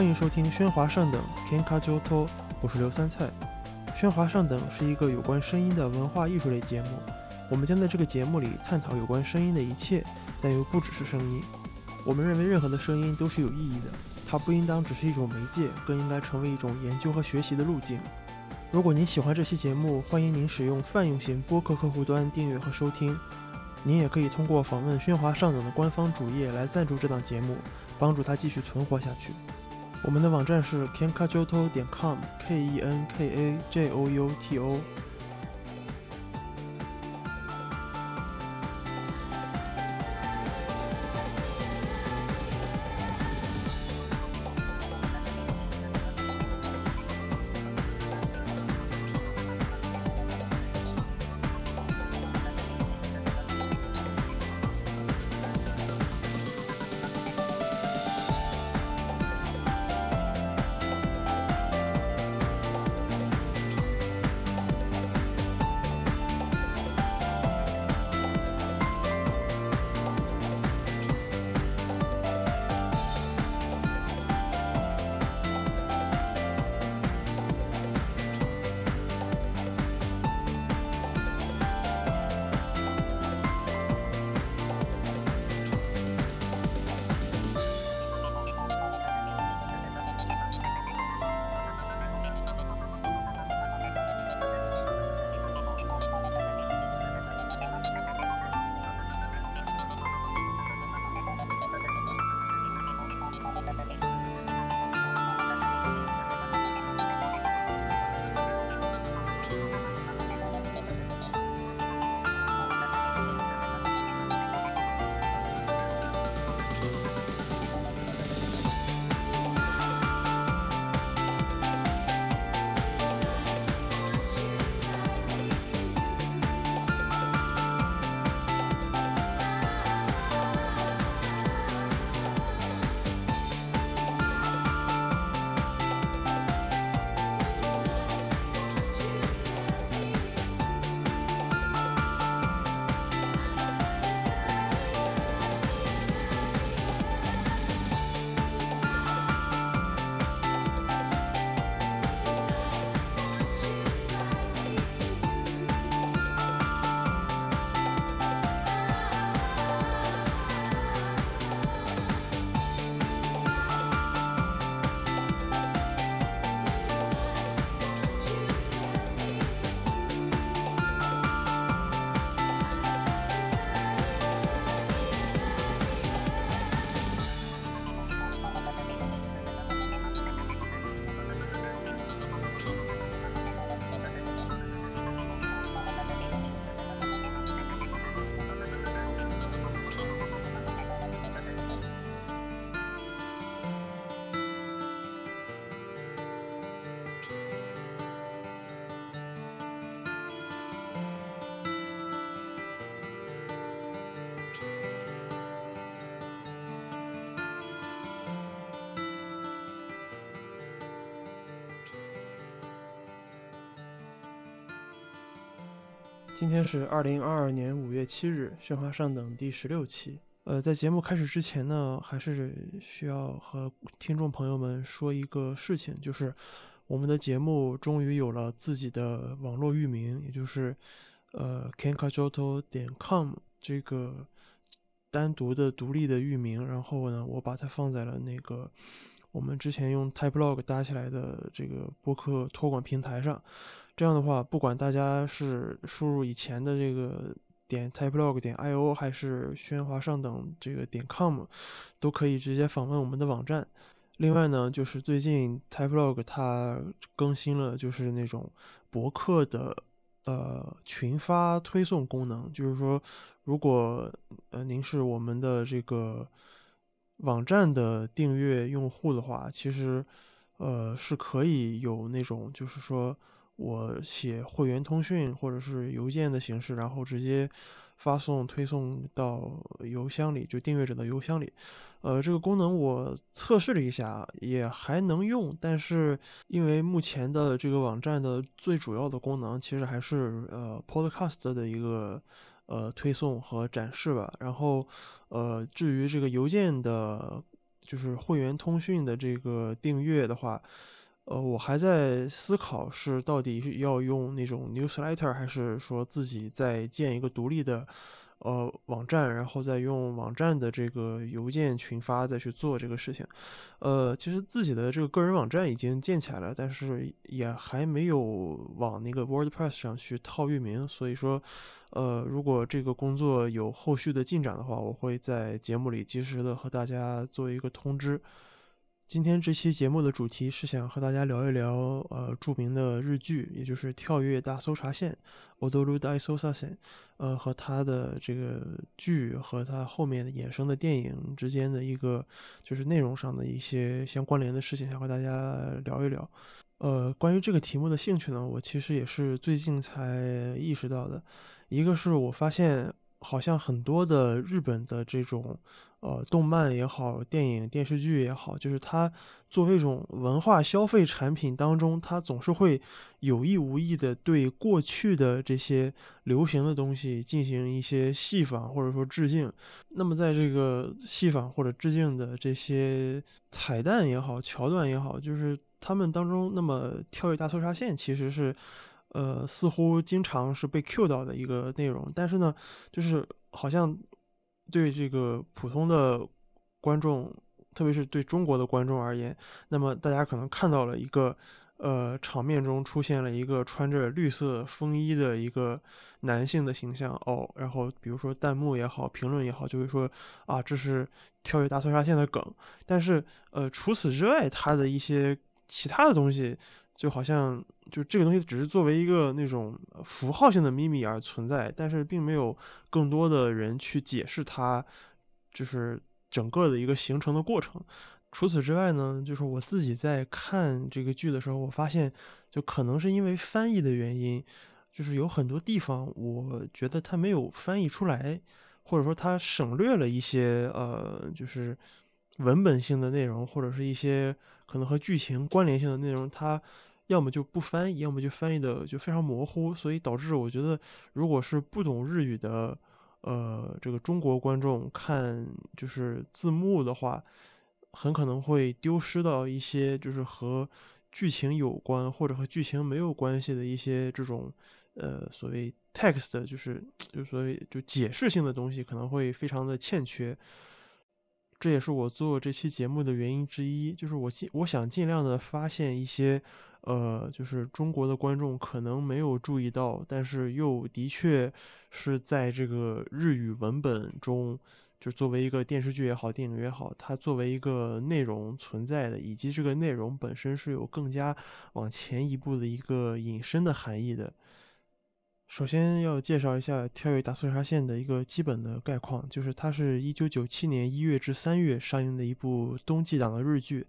[0.00, 2.26] 欢迎收听《喧哗上等 Kenka j o t o
[2.62, 3.28] 我是刘三菜。
[3.94, 6.88] 喧哗上等是一个有关声音的文化艺术类节目，
[7.50, 10.02] 我们将在这个节目里探讨有关声音的一切，
[10.40, 11.42] 但又不只是声音。
[12.06, 13.90] 我们认为任何的声音都是有意义的，
[14.26, 18.00] 它不应当只是一种媒介，更应该成为一种研究和学习的路径。
[18.72, 23.14] 如果您喜欢这期节目，欢迎您使用泛用型播客客户端订阅和收听。
[23.82, 27.54] 您也可以通过访问喧哗上等的官方主页来赞助这档节目，
[27.98, 29.34] 帮助它继续存活下去。
[30.02, 34.80] 我们的网站是 kenkajoto 点 com，k e n k a j o u t o。
[216.40, 220.18] 今天是二零二二年五月七日，喧哗上等第十六期。
[220.44, 226.34] 呃，在节目开始之前呢，还是需要和听众朋友们说一个事情，就是
[226.86, 230.74] 我们的节目终于有了自己的网络域名，也就是
[231.32, 234.26] 呃 kenkajoto 点 com 这个
[235.10, 236.66] 单独的独立的域名。
[236.66, 238.70] 然后呢，我把它放在了那个
[239.30, 243.42] 我们之前用 Typelog 搭起来的这个播客托管平台上。
[244.00, 247.36] 这样的话，不管大家是输入以前的这个
[247.68, 251.44] 点 typelog 点 io，还是喧哗上等这个点 com，
[251.98, 253.68] 都可以直接访问我们的网站。
[254.16, 256.82] 另外呢，就是最近 typelog 它
[257.14, 258.50] 更新了，就是那种
[258.88, 259.76] 博客的
[260.24, 262.50] 呃群发推送功能。
[262.54, 263.02] 就是说，
[263.44, 264.10] 如果
[264.48, 266.26] 呃您是我们的这个
[267.18, 270.02] 网站的订阅用户的话，其实
[270.56, 273.14] 呃是可以有那种就是说。
[273.60, 277.46] 我写会员通讯或者是邮件的形式，然后直接
[277.96, 281.52] 发送推送到邮箱里，就订阅者的邮箱里。
[282.00, 285.54] 呃，这个功能我测试了一下，也还能用。
[285.60, 286.18] 但是
[286.48, 292.22] 因为目前的这个网站的最主要的功能，其实还是呃 Podcast 的一个
[292.64, 294.32] 呃推送和展示吧。
[294.40, 294.88] 然后
[295.28, 297.42] 呃，至于这个邮件的。
[297.86, 300.62] 就是会员通讯的这个订阅的话，
[301.30, 307.86] 呃，我还在思考是到底要用那种 newsletter，还是说自己再建一个独立的。
[308.40, 313.26] 呃，网站，然后再用网站的这个邮件群发再去做这个事情。
[313.80, 318.18] 呃，其实自己的这个个人网站已经建起来了，但是也还没有
[318.78, 320.88] 往那个 WordPress 上去套域名。
[320.88, 321.40] 所以说，
[321.90, 328.18] 呃，如果这个工作有后续的进展的话，我会在节目里及时的和大家做一个通知。
[329.10, 331.74] 今天这期节目的主题是想和大家聊一聊，
[332.10, 335.18] 呃，著名的日剧，也就是《跳跃大搜查线》
[335.68, 336.76] （Odoru Dai Sosa Sen），
[337.16, 338.64] 呃，和它的这个
[338.96, 342.24] 剧和它后面的衍生的电影之间的一个
[342.62, 346.30] 就是内容上的一些相关联的事情，想和大家聊一聊。
[346.78, 351.20] 呃，关于这个题目的兴趣呢，我其实也是最近才意识到的。
[351.68, 355.58] 一个是我发现，好像很多的日本的这种。
[356.00, 359.12] 呃，动漫也好，电影、电视剧也好，就是它
[359.50, 362.80] 作为一种文化消费产品当中，它总是会
[363.18, 365.92] 有意无意的对过去的这些
[366.24, 369.52] 流行的东西进行一些戏仿或者说致敬。
[369.90, 378.56] 那么，在这个戏仿或者致敬的这些彩蛋也好、桥段也好，就是他们当中，那么跳跃大搜查线其实是，
[379.08, 382.10] 呃，似乎经常是被 Q 到的一个内容。
[382.14, 382.54] 但是呢，
[382.90, 383.94] 就是好像。
[384.70, 386.24] 对这个普通的
[386.80, 387.30] 观众，
[387.74, 389.36] 特别是对中国的观众而言，
[389.68, 391.36] 那么大家可能看到了一个，
[391.78, 395.80] 呃，场面中出现了一个穿着绿色风衣的一个
[396.20, 400.10] 男性的形象哦，然后比如说弹幕也好，评论也好，就会说
[400.46, 401.06] 啊，这是
[401.42, 402.42] 跳跃大搜杀线的梗。
[402.86, 406.56] 但是，呃，除此之外，它的一些其他的东西。
[407.00, 412.54] 就好像就这个东西只是作为一个那种符号性的秘密而存在，但是并没有
[412.90, 414.84] 更多的人去解释它，
[415.50, 415.98] 就是
[416.30, 417.82] 整个的一个形成的过程。
[418.30, 422.12] 除此之外呢，就是我自己在看这个剧的时候，我发现
[422.50, 424.44] 就可能是因为翻译的原因，
[424.92, 428.38] 就是有很多地方我觉得它没有翻译出来，
[428.82, 431.74] 或者说它省略了一些呃，就是
[432.36, 434.36] 文本性的内容，或者是一些
[434.66, 436.60] 可能和剧情关联性的内容，它。
[437.10, 440.78] 要么就不翻译，要么就翻译的就非常模糊，所以导致我觉得，
[441.14, 442.78] 如果是不懂日语的，
[443.22, 445.44] 呃，这个中国观众看
[445.76, 447.20] 就是字幕的话，
[447.94, 450.68] 很可能会丢失到一些就是和
[451.10, 454.52] 剧情有关或者和剧情没有关系的一些这种
[454.94, 460.38] 呃所谓 text，就是就所谓就解释性的东西，可能会非常的欠缺。
[461.58, 466.40] 这也是我做这期节目的原因之一，就是我尽我想尽量的发现一些。
[466.82, 471.52] 呃，就是中国的观众可能没有注意到，但是又的确
[471.90, 474.58] 是在这个日语文本中，
[474.98, 481.36] 就作为一个电视剧也好，电影也好，它作为一个内容存在的，以及这个内容本身是有更加
[481.74, 484.32] 往前一步的一个引申的含义的。
[485.50, 493.84] 首先要介绍一下《跳跃大搜查线》的一个基本的概况，就是它是一九九七年一月至三月上映的一部冬季档的日剧，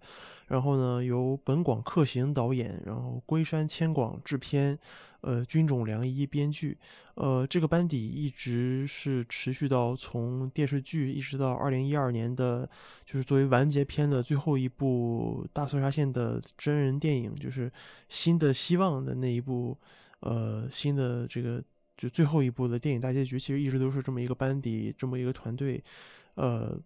[0.48, 4.76] 然后呢由本广克行导演，然后龟山千广制片，
[5.20, 6.76] 呃军种良一编剧，
[7.14, 12.68] 呃这个班底一直是持续到从电视剧一直到二零一二年的，
[13.04, 17.70] 就是作为完结篇的最后一部大搜查线的真人电影，就是
[18.08, 19.78] 新的希望的那一部。
[20.22, 21.60] 呃，新的这个
[21.96, 25.82] 就最后一部的电影大结局，其实一直都是这么一个班底，这么一个团队，
[26.36, 26.78] 呃，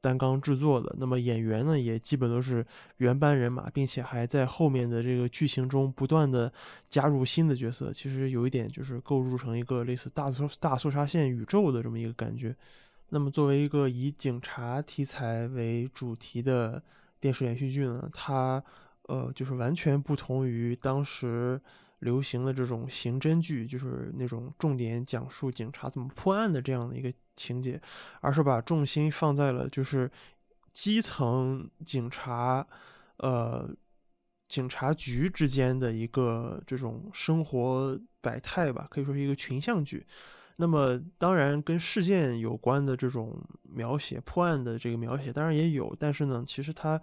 [0.00, 0.94] 担纲制作的。
[0.96, 2.64] 那么演员呢，也基本都是
[2.98, 6.52] 原班人马，并且还在后面的这个剧情中不断的
[6.88, 7.92] 加入新的角色。
[7.92, 12.54] 其实有一点就是构筑成一个类似大搜大搜查线宇宙的这么一个感觉。
[13.08, 16.80] 那么作为一个以警察题材为主题的
[17.18, 18.62] 电视连续剧呢，它
[19.08, 21.60] 呃就是完全不同于当时。
[22.02, 27.80] 流行的这种刑侦剧，就是那种重点讲述警察怎么破案的这样的一个情节，
[28.20, 30.10] 而是把重心放在了就是
[30.72, 32.66] 基层警察，
[33.18, 33.72] 呃，
[34.48, 40.04] 警察局之间的一个这种生活百态吧，可以说是一个群像剧。
[40.56, 47.00] 那么，当然跟事件有关的这种描写、破案的这个描写，当然也有，但是呢，其实它。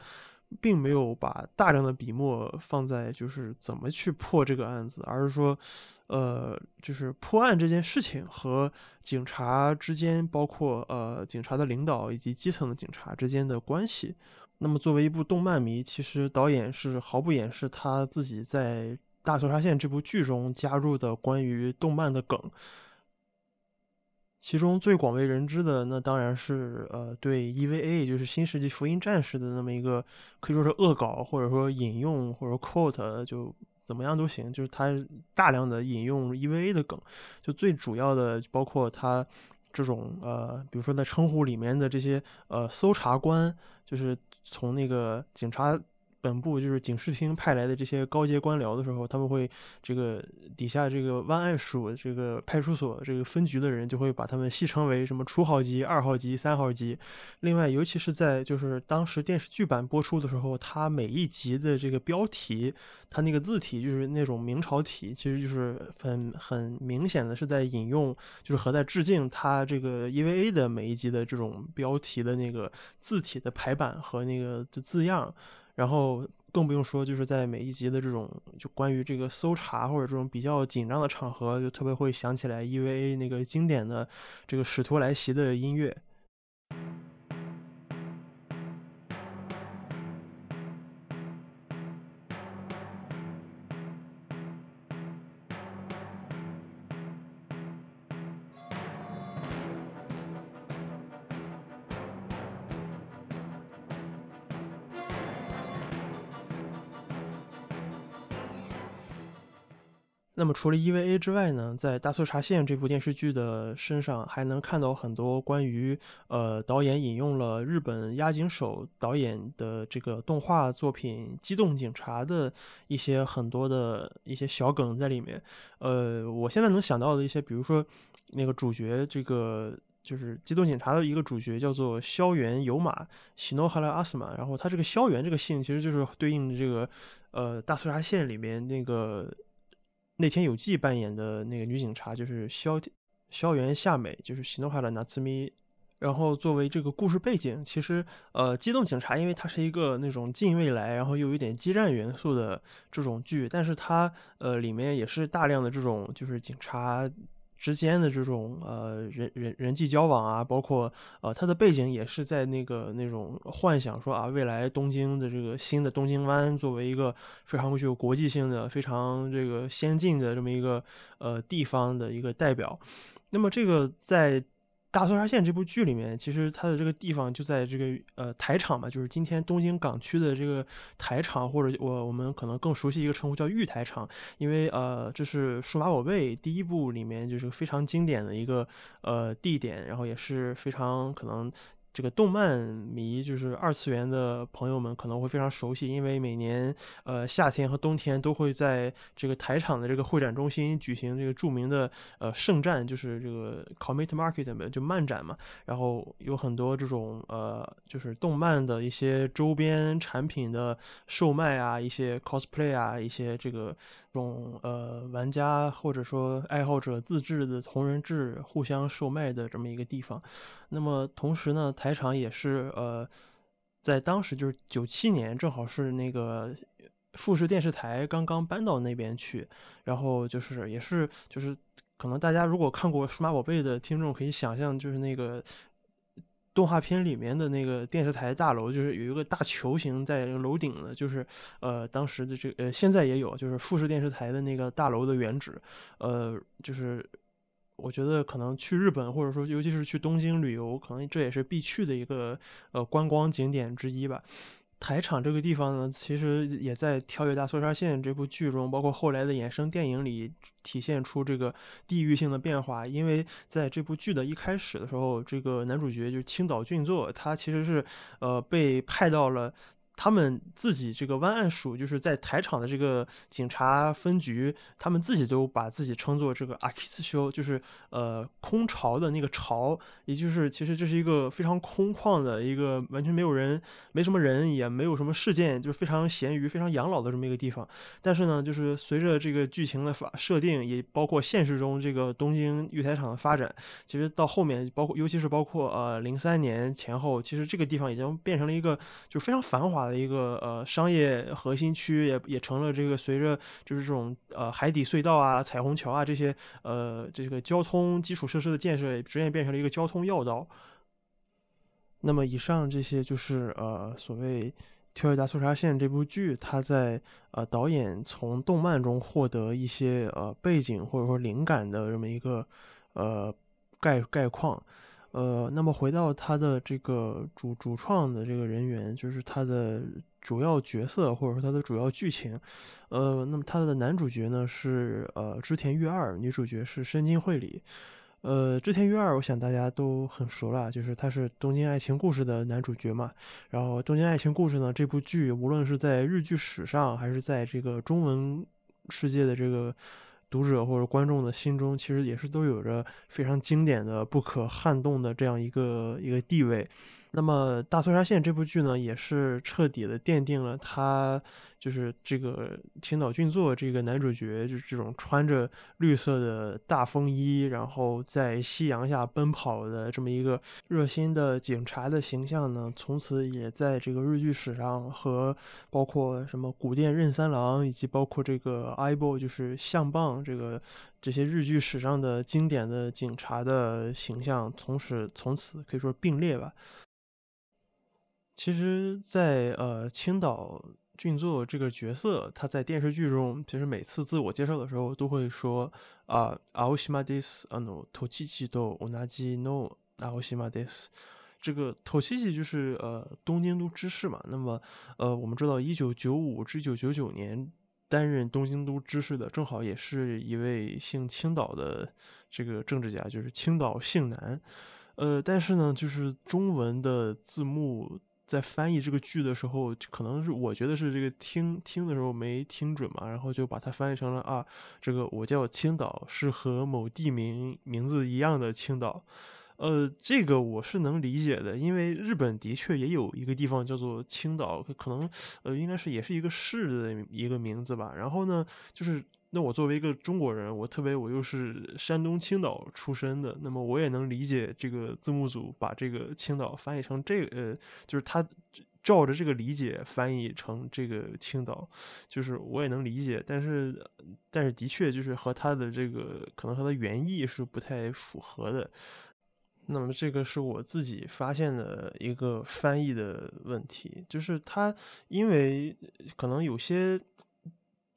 [0.59, 5.57] 并没有把大量的笔墨放在就是怎么去破这个案子，而是说，
[6.07, 8.71] 呃，就是破案这件事情和
[9.03, 14.15] 警察之间，包括呃警察的领导以及基层的警察之间的关系。
[14.57, 18.87] 那么作为一部动漫迷，其实导演是毫不掩饰他自己在
[19.23, 22.37] 《大搜查线》这部剧中加入的关于动漫的梗。
[24.41, 30.03] 其中最广为人知的，那当然是呃对 EVA，就是《新世纪福音战士》的那么一个
[30.39, 33.53] 可以说是恶搞，或者说引用或者 quote，就
[33.83, 34.93] 怎么样都行，就是他
[35.33, 36.99] 大量的引用 EVA 的梗，
[37.41, 39.25] 就最主要的包括他
[39.73, 43.53] 这种呃，比如说在称呼里面的这些呃搜查官，
[43.85, 45.79] 就是从那个警察。
[46.21, 49.49] 本部就是警视厅派来的这些高阶官僚的时候，他们会
[49.81, 50.23] 这个
[50.57, 56.97] 底下这个湾岸署这个派出所这个分局的人就会把他们戏称为什么初号机、二号机、三号机。
[57.41, 62.73] 另外，尤其是在就是当时电视剧版播出的时候，它每一集的这个标题，
[63.09, 75.33] 它那个字体就是那种明朝体，其实就是很很明显的是在引用，就是和在致敬它这个 EVA 的每一集的这种标题的那个字体的排版和那个字样。
[75.79, 84.05] 然后更不用说，就是在每一集的这种就关于这个搜查或者这种比较紧张的场合，就特别会想起来 EVA 那个经典的
[84.45, 85.95] 这个使徒来袭的音乐。
[110.39, 122.49] 那么除了 EVA 之外呢，在《大搜查线》这部电视剧的身上，还能看到很多关于呃导演引用了日本押井守导演的这个动画作品《机动警察》的
[122.87, 125.43] 一些很多的一些小梗在里面。
[125.79, 127.85] 呃，我现在能想到的一些，比如说
[128.29, 133.05] 那个主角，这个就是《机动警察》的一个主角叫做萧元有马
[133.35, 136.89] 喜诺哈拉阿斯玛，然后他这个萧元这个姓其实就是对应的这个
[137.31, 139.29] 呃《大搜查线》里面那个。
[140.21, 142.79] 那天有纪扮演的那个女警察就是萧
[143.29, 145.51] 萧元夏美，就是喜怒哈的拿兹咪。
[145.99, 152.61] 然后作为这个故事背景，其实呃，机动警察因为它是一个那种近未来，然后又有点激战元素的
[152.91, 157.09] 这种剧，但是它呃里面也是大量的这种就是警察。
[157.59, 167.13] 之间的这种呃人人人际交往啊，包括呃他的背景也是在那个那种幻想说啊，未来东京的这个新的东京湾作为一个
[167.45, 170.83] 非常具有国际性的、非常这个先进的这么一个
[171.17, 172.79] 呃地方的一个代表。
[173.31, 174.43] 那么这个在。
[174.91, 180.65] 大搜查线这部剧里面，其实它的这个地方就在这个呃台场嘛，就是今天东京港区的这个
[180.97, 188.67] 台场，或者我我们可能更熟悉一个称呼叫玉台场，因为呃这是数码宝贝第一部里面就是非常经典的一个
[189.01, 191.51] 呃地点，然后也是非常可能。
[191.91, 205.35] 这个动漫迷就是二次元的朋友们可能会非常熟悉，因为每年呃夏天和冬天都会在这个台场的这个会展中心举行这个著名的呃圣战，就是这个 comit Market 嘛，就漫展嘛。
[205.65, 210.77] 然后有很多这种呃就是动漫的一些周边产品的
[211.07, 213.75] 售卖啊，一些 cosplay 啊，一些这个
[214.13, 220.21] 种呃玩家或者说爱好者自制的同人志互相售卖的这么一个地方。
[220.69, 223.07] 那么同时呢，台场也是呃，
[223.81, 226.55] 在当时就是九七年，正好是那个
[227.13, 229.47] 富士电视台刚刚搬到那边去，
[229.83, 231.55] 然后就是也是就是
[231.97, 235.43] 可能大家如果看过数码宝贝的听众可以想象，就是那个
[236.53, 241.25] 动画片里面的那个电视台大楼，就是有一个大球形在楼顶的，就是
[241.59, 245.61] 呃当时的这个呃现在也有，就是富士电视台的那个大楼的原址，
[245.99, 247.07] 呃就是。
[247.81, 252.37] 我觉得可能去日本，或者说尤其是去东京旅游，可能这也是必去的一个
[252.73, 254.21] 呃观光景点之一吧。
[254.79, 260.31] 台场这个地方呢，其实也在《跳跃大搜查线》这部剧中，包括后来的衍生电影里
[260.63, 261.53] 体现出这个
[261.85, 262.87] 地域性的变化。
[262.87, 267.83] 因为在这部剧的一开始的时候，这个男主角就是青岛俊作，他其实是
[268.19, 269.53] 呃被派到了。
[270.01, 287.67] 他们自己这个湾岸署就是在台场的这个警察分局，他们自己都把自己称作这个阿基斯修，就是呃空巢的那个巢，也就是其实这是一个非常空旷的一个完全没有人、没什么人，也没有什么事件，就是非常闲鱼、非常养老的这么一个地方。
[288.01, 293.53] 但是呢，就是随着这个剧情的发设定，也包括现实中这个东京玉台场的发展，
[293.85, 298.79] 其实到后面，包括尤其是包括呃零三年前后，其实这个地方已经变成了一个
[299.09, 299.88] 就非常繁华。
[299.89, 310.47] 的一个呃商业核心区也也成了这个随着就是这种呃海底隧道啊、彩虹桥啊这些呃这个交通基础设施的建设，逐渐变成了一个交通要道。
[312.01, 314.49] 那么以上这些就是呃所谓
[314.93, 322.47] 《跳跃大搜查线》这部剧，它在呃导演从动漫中获得一些呃背景或者说灵感的这么一个
[322.93, 323.33] 呃
[323.79, 324.61] 概概况。
[325.11, 329.83] 呃，那么回到他的这个主主创的这个人员，就是他的
[330.21, 332.39] 主要角色或者说他的主要剧情。
[332.89, 337.61] 呃，那么他的男主角呢是呃织田裕二，女主角是深津绘里。
[338.21, 343.09] 呃，织田裕二，我想大家都很熟了，就是他是《东京爱情故事》的男主角嘛。
[343.49, 348.45] 然后，《东京爱情故事》呢，这部剧无论是在日剧史上，还是在这个中文
[348.89, 349.73] 世界的这个
[350.29, 356.67] 读者或者观众的心中，其实也是都有着非常经典的、不可撼动的这样一个一个地位。
[357.11, 361.21] 那么，《大搜查线》这部剧呢，也是彻底的奠定了他。
[361.59, 375.35] 就是这个青岛俊作这个男主角，就是这种穿着绿色的大风衣，然后在夕阳下奔跑的这么一个热心的警察的形象呢，从此也在这个日剧史上和
[375.69, 380.61] 包括什么古殿任三郎，以及包括这个 IBO 就是相棒这个
[381.01, 386.53] 这些日剧史上的经典的警察的形象，从此从此可以说并列吧。
[388.38, 390.64] 其实，在呃青岛。
[390.96, 395.70] 俊作这个角色，他在电视剧中其实每次自我介绍的时候都会说
[396.06, 397.48] 啊，青島です。
[397.50, 400.92] あの、トチチと同じの青島です。
[401.42, 404.22] 这个トチチ就是呃东京都知事嘛。
[404.30, 404.62] 那么
[404.96, 407.50] 呃，我们知道一九九五至一九九九年
[407.88, 411.92] 担任东京都知事的，正好也是一位姓青岛的
[412.30, 414.40] 这个政治家，就是青岛姓男。
[414.94, 417.98] 呃，但是呢，就是中文的字幕。
[418.29, 424.45] 在翻译这个剧的时候，可能是我觉得是这个听听的时候没听准嘛，然后就把它翻译成了啊，
[424.79, 429.03] 这个我叫青岛，是和某地名名字一样的青岛。
[429.57, 435.09] 呃，这个我是能理解的，因为日本的确也有一个地方叫做青岛，可能
[435.41, 437.93] 呃应该是也是一个市的一个名字吧。
[437.97, 439.03] 然后呢，就是。
[439.31, 448.27] 那我作为一个中国人，我特别我又是山东青岛出身的，那么我也能理解这个字幕组把这个青岛翻译成这个，呃，就是他
[448.81, 451.69] 照着这个理解翻译成这个青岛，
[452.07, 453.79] 就是我也能理解，但是
[454.31, 458.67] 但是的确就是和他的这个可能和他原意是不太符合的。
[459.67, 464.75] 那么这个是我自己发现的一个翻译的问题，就是他
[465.09, 465.77] 因为
[466.15, 466.99] 可能有些。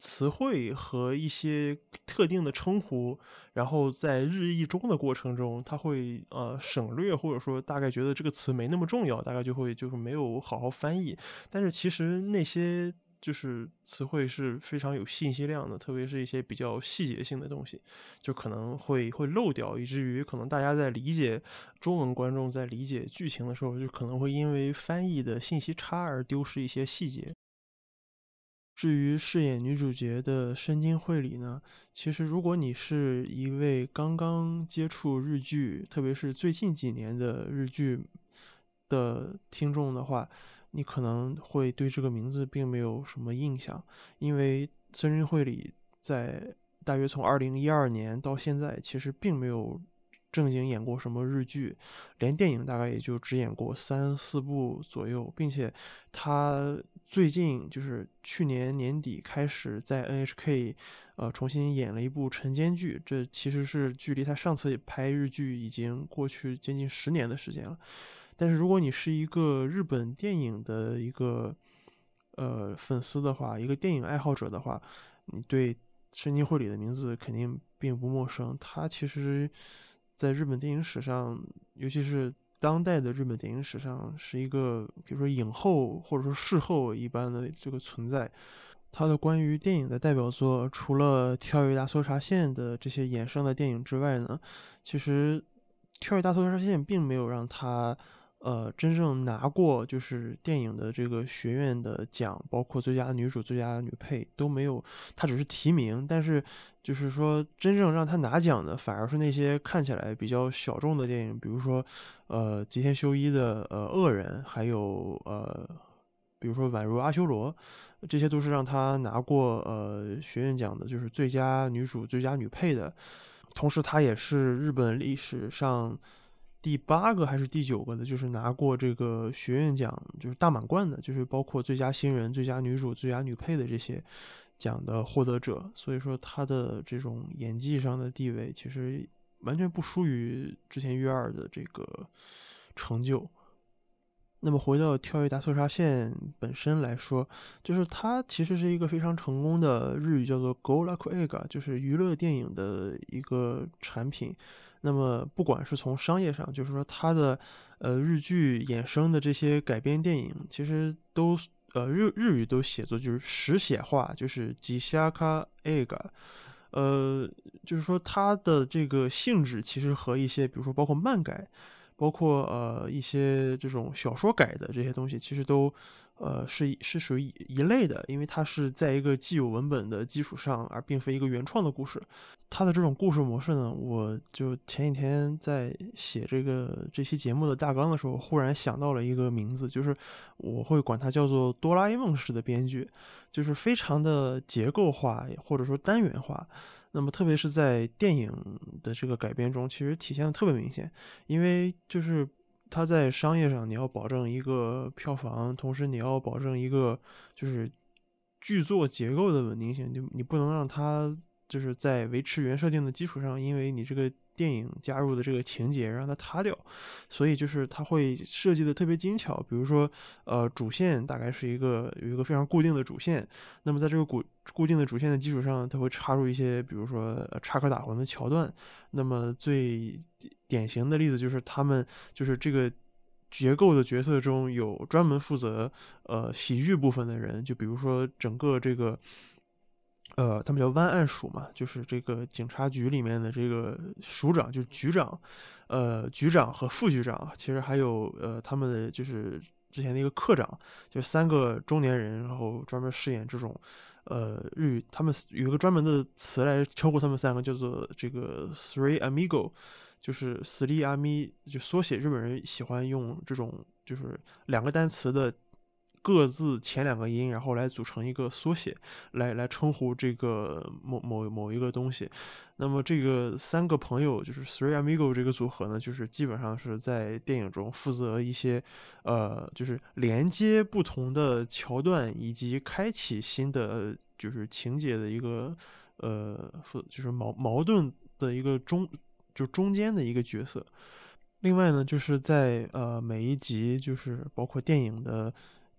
[0.04, 3.16] 词汇和一些特定的称呼，
[3.52, 11.16] 然后在日译中的过程中，他会呃省略，或者说大概觉得这个词没那么重要，大概就会就是没有好好翻译。
[11.48, 17.80] 但是其实那些就是词汇是非常有信息量的，特别是一些比较细节性的东西，
[18.20, 21.40] 就可能会会漏掉，以至于可能大家在理解
[21.78, 27.32] 中文观众在理解剧情的时候，就可能会因为翻译的信息差而丢失一些细节。
[28.82, 31.62] 至于饰演女主角的深津绘里呢，
[31.94, 38.04] 其实如果你是一位刚刚接触日剧，特别是最近几年的日剧
[38.88, 40.28] 的听众的话，
[40.72, 43.80] 你可能会对这个名字并没有什么印象，
[44.18, 49.80] 因为深津绘里在大约从二零一二年到现在，其实并没有
[50.32, 51.76] 正经演过什么日剧，
[52.18, 55.72] 连电影大概也就只演过三四部左右，并且
[56.10, 56.76] 他。
[57.08, 60.74] 最近就是去年年底开始在 NHK，
[61.16, 63.02] 呃，重新演了一部晨间剧。
[63.04, 67.78] 这其实是距离他上次拍日剧已经过去接近十年的时间了。
[68.34, 71.54] 但是如果你是一个日本电影的一个
[72.36, 74.80] 呃粉丝的话，一个电影爱好者的话，
[75.26, 75.76] 你对
[76.12, 78.56] 深津绘里的名字肯定并不陌生。
[78.58, 79.50] 他其实
[80.22, 81.42] 在日本电影史上，
[81.74, 82.32] 尤其是。
[82.62, 88.30] 当代的日本电影史上是一个，比如说影后或者说事后一般的这个存在。
[88.92, 94.38] 他的关于电影的代表作，除了《跳跃大搜查线》的这些衍生的电影之外呢，
[94.84, 95.40] 其实
[95.98, 97.98] 《跳跃大搜查线》并没有让他。
[98.44, 104.82] 呃，真正拿过就是电影的这个学院的奖，包括最佳女主、最佳女配都没有，
[105.14, 106.04] 她只是提名。
[106.04, 106.42] 但是，
[106.82, 111.84] 就是说真正让她拿奖的，反而是那些看起来比较小众的电影，比如说，
[112.26, 115.64] 呃，吉田修一的呃《恶人》，还有呃，
[116.40, 117.54] 比如说宛如阿修罗，
[118.08, 122.92] 这些都是让她拿过呃学院奖的，就是最佳女主、最佳女配的。
[123.54, 125.96] 同时，她也是日本历史上。
[126.62, 134.00] 第八个还是第九个的，就是拿过这个学院奖，就是大满贯的，就是包括最佳新人、最佳女主、最佳女配的这些
[134.56, 135.68] 奖的获得者。
[135.74, 139.04] 所以说，他的这种演技上的地位，其实
[139.40, 142.06] 完全不输于之前玉二的这个
[142.76, 143.28] 成就。
[144.44, 147.28] 那么回到《跳跃大搜查线》本身来说，
[147.64, 154.32] 就是它其实是一个非常成功的日语叫做 “Go Luck Egg”，就是娱乐电影的一个产品。
[154.82, 157.38] 那么不管是从商业上，就是说它的
[157.78, 161.36] 呃日剧衍生的这些改编电影，其实都
[161.72, 166.12] 呃日日语都写作就是实写化，就是吉虾卡艾嘎，
[166.70, 167.28] 呃，
[167.64, 171.48] 就是说它的这个性质其实和一些比如说包括漫改，
[171.96, 175.72] 包括呃一些这种小说改的这些东西，其实都。
[176.22, 182.00] 呃，是是属于一类的，因为它是在一个既有文本的基础上，而并非一个原创的故事。
[182.48, 189.92] 它的这种故事模式呢，我就前几天在写这个这期节目的大纲的时候，忽然想到了一个名字，就是
[190.36, 192.88] 我会管它叫做哆啦 A 梦式的编剧，
[193.32, 196.46] 就是非常的结构化或者说单元化。
[196.92, 198.30] 那么特别是在电影
[198.80, 200.88] 的这个改编中，其实体现的特别明显，
[201.26, 202.28] 因为就是。
[202.72, 206.98] 它在商业上，你要保证一个票房，同时你要保证一个
[207.34, 207.70] 就是
[208.40, 211.14] 剧作结构的稳定性，就你不能让它
[211.46, 214.10] 就是在维持原设定的基础上，因为你这个。
[214.34, 216.56] 电影加入的这个情节让它塌掉，
[217.08, 219.44] 所以就是它会设计的特别精巧。
[219.48, 219.90] 比如说，
[220.24, 223.26] 呃，主线大概是一个有一个非常固定的主线，
[223.64, 228.52] 那么在这个固固定的主线的基础上，它会插入一些，比如说插科打诨的桥段。
[228.92, 230.00] 那么最
[230.48, 232.70] 典型的例子就是他们就是这个
[233.30, 235.70] 结构的角色中有专门负责
[236.04, 238.98] 呃喜剧部分的人，就比如说整个这个。
[240.16, 245.18] 呃，他们叫湾岸署嘛，就是这个警察局里面的这个署长，就是局长，
[245.68, 250.46] 呃，局长和副局长，其实还有呃，他们的就是之前的一个科长，
[250.90, 253.58] 就三个中年人，然后专门饰演这种，
[254.04, 259.50] 呃，日语，他们有一个专门的词来称呼他们三个，叫做这个 three amigo，
[260.00, 265.32] 就是 three ami，就缩写，日本人喜欢用这种就是两个单词的。
[266.02, 268.76] 各自前两个音，然后来组成一个缩写，
[269.12, 272.10] 来来称呼这个某某某一个东西。
[272.56, 278.62] 那么这个三个朋友就是 Three Amigo 这个组合呢，就是基本上是在电影中负责一些，
[279.04, 285.56] 呃，就是连接不同的桥段以及开启新的就是情节的一个，
[285.98, 286.52] 呃，
[286.90, 288.88] 就是矛矛盾的一个中
[289.34, 290.66] 就中间的一个角色。
[291.40, 295.32] 另外呢，就是在呃每一集就是包括电影的。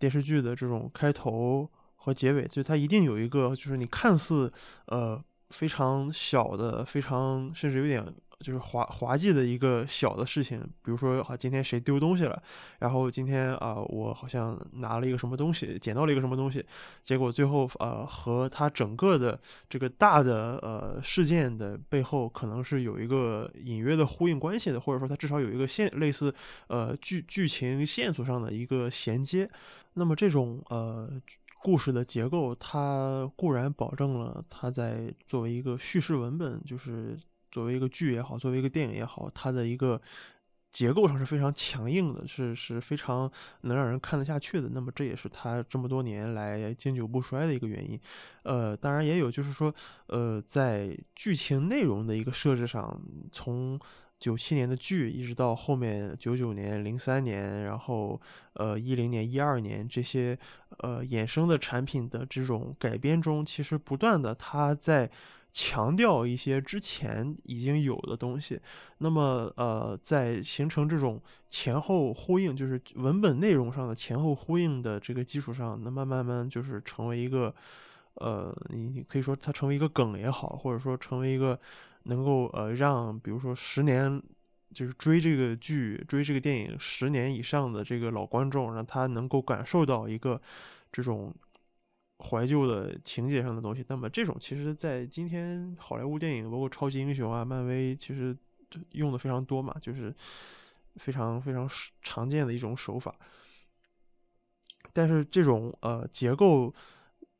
[0.03, 4.51] 电视剧的这种开头和结尾，就它一定有一个，就是你看似
[4.87, 5.17] 呃
[5.51, 8.05] 非常小的、非常甚至有点
[8.43, 12.43] 就是滑滑稽的一个小的事情，比如说啊今天谁丢东西了，
[12.79, 16.63] 然后今天啊我好像拿了一个什么东西，捡到了一个什么东西，
[17.01, 26.33] 结果最后呃和它整个的这个大的呃事件的背后可能是有一个隐约的呼应关系的，或者说它至少有一个线类似
[26.67, 29.49] 呃剧剧情线索上的一个衔接。
[29.93, 31.09] 那么这种呃
[31.61, 37.17] 故事的结构，它固然保证了它在作为一个叙事文本，就是
[37.53, 40.01] 作为一个剧也好，作为一个电影也好，它的一个
[40.71, 44.69] 结构上是非常强硬的，是是非常能让人看得下去的。
[44.73, 47.99] 那么这也是它这么多年来经久不衰的一个原因。
[48.41, 49.71] 呃，当然也有就是说，
[50.07, 52.99] 呃，在剧情内容的一个设置上，
[53.31, 53.79] 从
[54.19, 58.19] 九七年的剧，一直到后面九九年、零三年，然后
[58.53, 60.35] 呃一零年、一二年这些
[60.79, 65.11] 呃衍生的产品的这种改编中，其实不断的它在
[65.53, 68.59] 强调一些之前已经有的东西。
[68.97, 77.55] 那么呃在形成这种前后呼应，就是文本内容上的前后呼应的这个基础上，那慢慢慢就是成为一个
[78.15, 81.57] 呃你可以说它成为一个梗也好，或者说成为一个。
[82.05, 84.21] 能够呃让比如说十年
[84.73, 90.41] 就是追这个剧追这个电影十年以上的这个老观众，让他能够感受到一个
[90.91, 91.33] 这种
[92.23, 93.85] 怀旧的情节上的东西。
[93.89, 98.35] 那么这种其实，在今天好莱坞电影包括超级英雄啊、漫威，其实
[98.91, 100.13] 用的非常多嘛，就是
[100.95, 101.69] 非常非常
[102.01, 103.13] 常见的一种手法。
[104.93, 106.73] 但是这种呃结构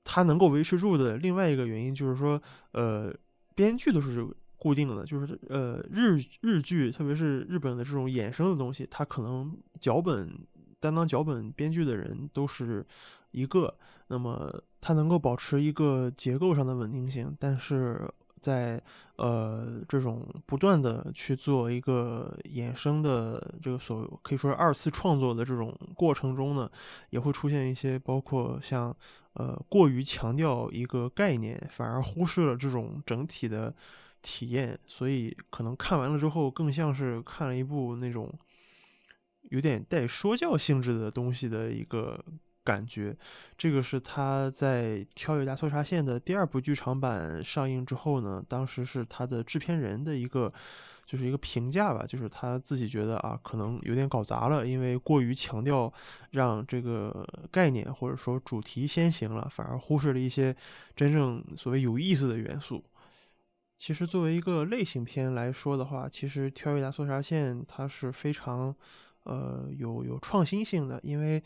[0.03, 2.41] 它能够维持住的另外一个原因就是说，
[2.71, 3.13] 呃，
[3.55, 4.27] 编剧都是。
[4.55, 10.39] 固定的，就是呃日日剧，特别是日本的这种衍生的东西，它可能脚本
[10.83, 12.85] 担当脚本编剧的人都是
[13.31, 13.73] 一个，
[14.07, 18.05] 那么它能够保持一个结构上的稳定性，但是
[18.41, 18.83] 在
[19.15, 26.69] 呃这种不断的去做一个衍生的这个所可以说是二次创作的这种过程中呢，
[27.11, 28.93] 也会出现一些包括像
[29.35, 33.73] 呃过于强调一个概念，反而忽视了这种整体的。
[34.25, 38.33] 体验，所以可能看完了之后，更像是看了一部那种
[39.53, 42.19] 有点带说教性质的东西的一个
[42.63, 43.15] 感觉。
[43.55, 50.51] 这个是他在《跳跃大搜查线》的第二部剧场版上映之后呢，当时是他的制片人的一个
[51.05, 55.93] 就是一个评价吧，就是他自己觉得啊，可能有点搞砸了，因为过于强调
[56.31, 60.55] 让这个概念或者说主题先行了，反而忽视了一些
[60.95, 62.83] 真正所谓有意思的元素。
[63.77, 68.73] 其实作为一个类型片来说的话，其实《跳跃大搜查线》它是非常
[69.23, 71.41] 呃有有创新性的，因为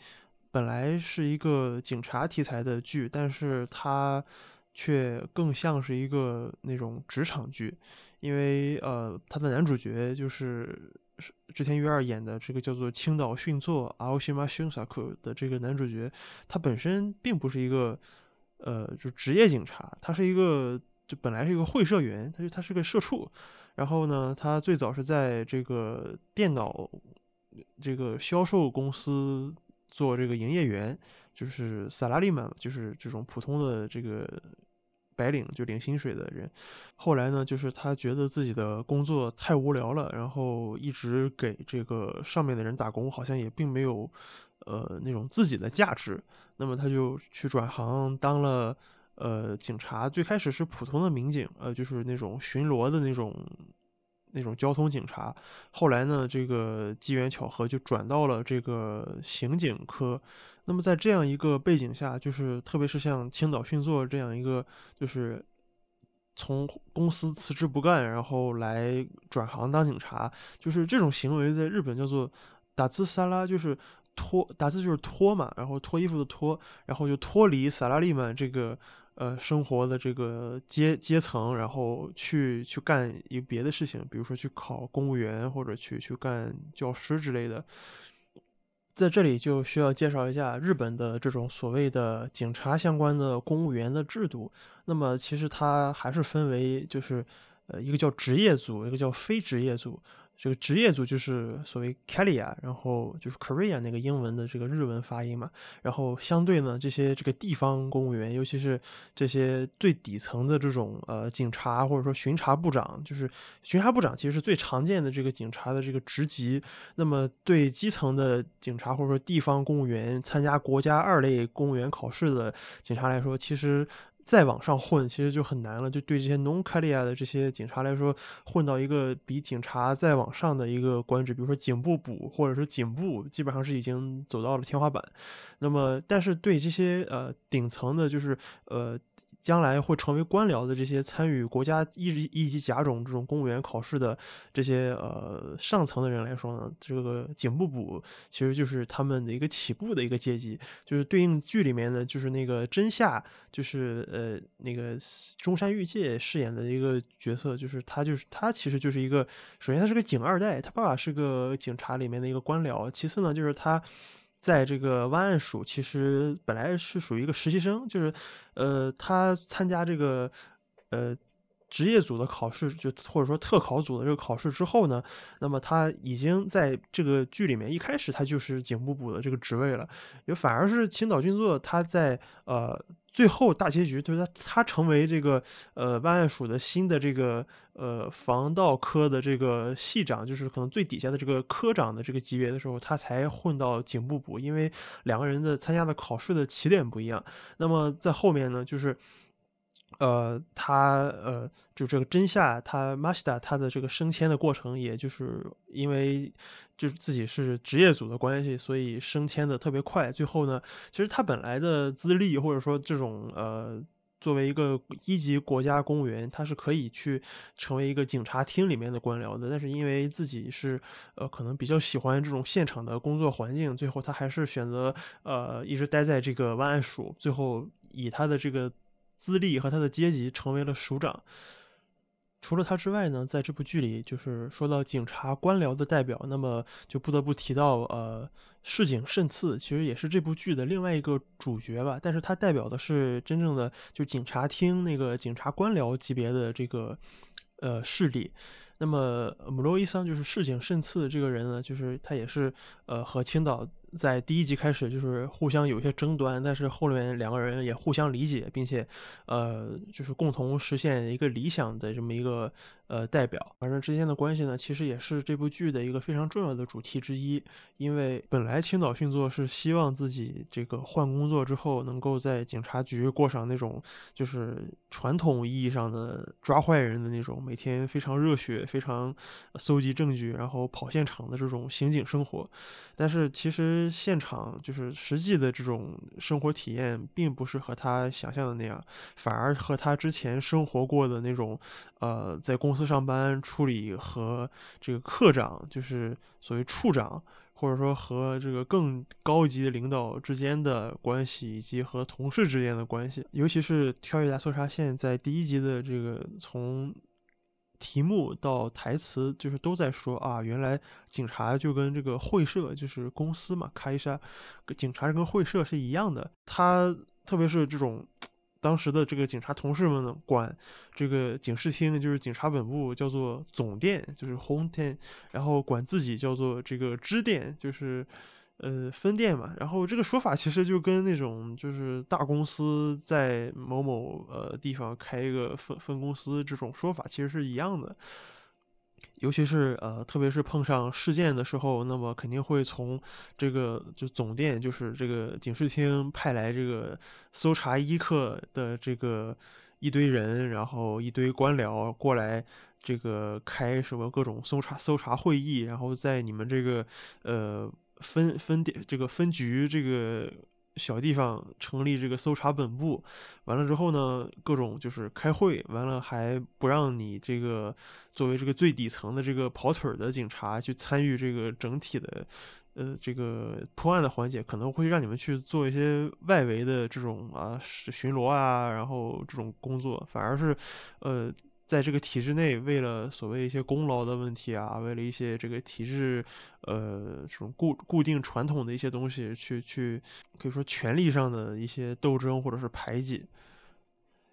[0.50, 4.24] 本来是一个警察题材的剧，但是它
[4.72, 7.76] 却更像是一个那种职场剧。
[8.20, 10.92] 因为呃，他的男主角就是
[11.54, 16.10] 之前约二演的这个叫做青岛训作阿奥西马训萨克的这个男主角，
[16.48, 17.96] 他本身并不是一个
[18.58, 23.30] 呃就职业警察，他是一个就本来是一个会社员，他就他是个社畜。
[23.76, 26.90] 然后呢，他最早是在这个电脑
[27.80, 29.54] 这个销售公司
[29.88, 30.98] 做这个营业员，
[31.34, 34.26] 就是萨拉利曼，就是这种普通的这个。
[35.18, 36.48] 白领就领薪水的人，
[36.94, 44.08] 后来呢，就是他觉得自己的工作太无聊了，然后一直给这个上面的人打工，好像也并没有，
[44.66, 46.22] 呃，那种自己的价值。
[46.58, 48.76] 那么他就去转行当了
[49.16, 53.34] 呃警察，最开始是普通的民警，呃，就是那种巡逻的那种
[54.32, 55.34] 那种交通警察。
[55.70, 60.20] 后来呢，这个机缘巧合就转到了这个刑警科。
[60.64, 64.64] 那么在这样一个背景下，就是特别是像青岛训作这样一个，
[64.94, 65.42] 就是
[66.36, 72.30] 从公司辞职不干，然后来转行当警察，就是这种行为在日本叫做
[72.74, 73.76] 打字撒拉，就是
[74.14, 78.78] 脱打字就是脱嘛，然后脱衣服的脱，然后就脱离萨拉利曼这个
[79.18, 87.64] 呃生活的这个阶阶层，然后去去干一别的事情，比如说去考公务员或者去去干教师之类的。
[88.94, 94.50] 在这里就需要介绍一下日本的这种所谓的警察相关的公务员的制度。
[94.86, 97.24] 那么其实它还是分为，就是
[97.66, 100.00] 呃一个叫职业组，一个叫非职业组。
[100.38, 105.50] 这个职业组就是所谓 k a l i a 然后就是 Korea 那个英文的这个日文发音嘛。
[105.82, 108.80] 然后相对呢，这些这个地方公务员，尤其是
[109.16, 113.28] 这些最底层的这种呃警察或者说巡查部长，就是
[113.64, 116.62] 巡查部长其实是最常见的这个警察的这个职级。
[116.94, 123.84] 那么对基层的警察或者说地方公务员参加国家二类公务员考试的警察来说，其实。
[124.28, 125.90] 再往上混，其实就很难了。
[125.90, 128.14] 就对这些 non c a l i a 的这些警察来说，
[128.44, 135.02] 混到一个比警察再往上的一个官职，比如说警部补或者是警部，基本上是已经走到了天花板。
[135.60, 138.36] 那么，但是对这些呃顶层的，就是
[138.66, 138.98] 呃。
[139.40, 144.16] 将来会成为官僚的这些参与国家一级一级甲种这种公务员考试的
[144.52, 154.98] 这些呃上层的人来说呢，这个警部补其实就是他们的一个起步的一个阶级，就是对应剧里面的就是那个真夏，就是呃那个
[155.38, 159.26] 中山裕介饰演的一个角色，就是他就是他其实就是一个，
[159.58, 163.82] 首先他是个警二代，他爸爸是个警察里面的一个官僚，其次呢就是他。
[164.38, 168.12] 在这个湾岸署，其实本来是属于一个实习生，就是，
[168.54, 170.30] 呃，他参加这个，
[170.90, 171.16] 呃，
[171.68, 175.02] 职业组的考试，就或者说特考组的这个考试之后呢，
[175.40, 179.88] 那么他已经在这个剧里面一开始他就是警部补的这个职位了，
[180.26, 182.84] 也反而是青岛俊作他在呃。
[183.18, 185.42] 最后大结局就是他他成为这个
[185.74, 194.70] 呃万案署的新的这个呃防盗科的这个系长，就是可能最底下的这个科长的这个级别的时候，他才混到警部补，因为
[195.02, 197.20] 两个人的参加的考试的起点不一样。
[197.56, 198.96] 那么在后面呢，就是。
[200.00, 206.30] 呃，他呃，就这个真夏，他 Masta 他的这个升迁的过程，也就是因为
[206.78, 210.10] 就是自己是职业组的关系，所以升迁的特别快。
[210.10, 213.82] 最后呢，其实他本来的资历或者说这种呃，
[214.20, 217.20] 作为一个一级国家公务员，他是可以去
[217.56, 219.50] 成为一个警察厅里面的官僚的。
[219.50, 220.80] 但是因为自己是
[221.16, 228.72] 呃，可能比较喜欢这种现场的工作环境，最后他还是选择呃，一直待在这个万案署，最后以他的这个。
[229.20, 231.24] 资历和他的阶级成为了署长。
[232.40, 238.30] 除了他之外呢，在这部剧里，就是说到警察官僚的代表，那么就不得不提到呃，
[238.62, 241.98] 市井慎次，其实也是这部剧的另外一个主角吧。
[242.00, 246.96] 但是他代表的是真正的就警察厅那个警察官僚级别的这个
[247.60, 248.32] 呃势力。
[248.78, 252.54] 那么姆罗伊桑就是市井慎次这个人呢，就是他也是
[252.86, 258.86] 呃和青岛在第一集开始就是互相有一些争端，但是后面两个人也互相理解，并且，
[259.26, 262.52] 呃，就是共同实现一个理想的这么一个
[262.86, 263.54] 呃代表。
[263.58, 267.42] 反正之间的关系呢，其实也是这部剧的一个非常重要的主题之一。
[267.76, 273.80] 因为本来青岛训作是希望自己这个换工作之后，能够在警察局过上那种
[274.14, 279.14] 就是传统意义上的抓坏人的那种每天非常热血、非常
[279.56, 282.50] 搜集证据，然后跑现场的这种刑警生活。
[282.96, 288.82] 但是其实现场就是实际的这种生活体验，并不是和他想象的那样，
[289.16, 291.60] 反而和他之前生活过的那种，
[292.00, 306.94] 呃，在公司上班处理和这个科长，就是所谓处长，或者说和这个更高级的领导之间的关系，以及和同事之间的关系，尤其是跳跃大搜查线在第一集的这个从。
[307.78, 314.20] 题目到台词就是都在说啊，原来警察就跟这个会社就是公司嘛，开一下，
[314.76, 316.30] 警察跟会社是一样的。
[316.44, 318.06] 他特别是这种
[318.60, 320.56] 当时的这个警察同事们呢，管
[320.94, 324.98] 这个警视厅就是警察本部叫做总店，就是 home 店，
[325.30, 328.06] 然后管自己叫做这个支店，就是。
[328.60, 337.96] 呃，分店嘛，然后这个说法其实就跟那种就是大公司在某某呃地方开一个分分公司这种说法其实是一样的，
[339.20, 343.00] 尤其是呃，特别是碰上事件的时候，那么肯定会从
[343.36, 346.98] 这个就总店，就是这个警视厅派来这个
[347.32, 349.36] 搜查一课的这个
[349.78, 352.44] 一堆人，然后一堆官僚过来
[352.82, 356.84] 这个开什么各种搜查搜查会议，然后在你们这个
[357.22, 357.72] 呃。
[358.00, 360.32] 分分点这个分局这个
[360.76, 363.02] 小地方成立这个搜查本部，
[363.46, 367.74] 完了之后呢，各种就是开会，完了还不让你这个
[368.12, 372.26] 作为这个最底层的这个跑腿儿的警察去参与这个整体的
[372.74, 380.56] 呃这个破案的环节，可能会让你们去做一些外围的这种啊巡逻啊，然后这种工作，反而是
[381.00, 381.32] 呃。
[381.68, 386.24] 在这个体制内，为了所谓一些功劳的问题啊，为了一些这个体制，
[386.62, 390.02] 呃，这种固固定传统的一些东西，去去
[390.38, 393.26] 可以说权力上的一些斗争或者是排挤。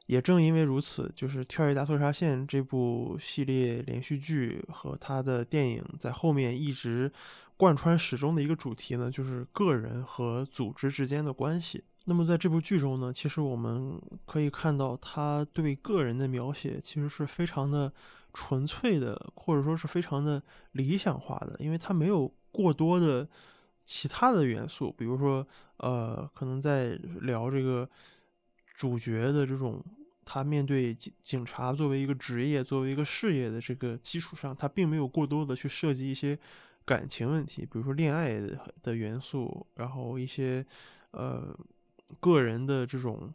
[0.06, 7.12] 也正因为如此，就是《跳跃大搜查线》这部系列连续剧和它的电影在后面一直
[7.58, 11.84] 贯穿始终的一个主题呢，就是个人和组织之间的关系。
[12.08, 17.92] 那么在这部剧中呢，其实我们可以看到他对个人的描写其实是非常的
[18.32, 20.42] 纯粹的，或者说是非常的
[20.74, 23.28] 理想化的，因为他没有过多的
[23.86, 25.46] 其他的元素，比如说，
[25.78, 26.90] 呃，可能在
[27.22, 27.90] 聊这个
[28.76, 29.84] 主角的这种
[30.24, 36.38] 他面对警警察作为一个职业、作为一个事业的这个基础上，他并没有过多的去涉及一些
[36.86, 38.40] 感情问题，比如说恋爱
[38.84, 40.64] 的元素，然后一些，
[41.10, 41.58] 呃。
[42.20, 43.34] 个人的这种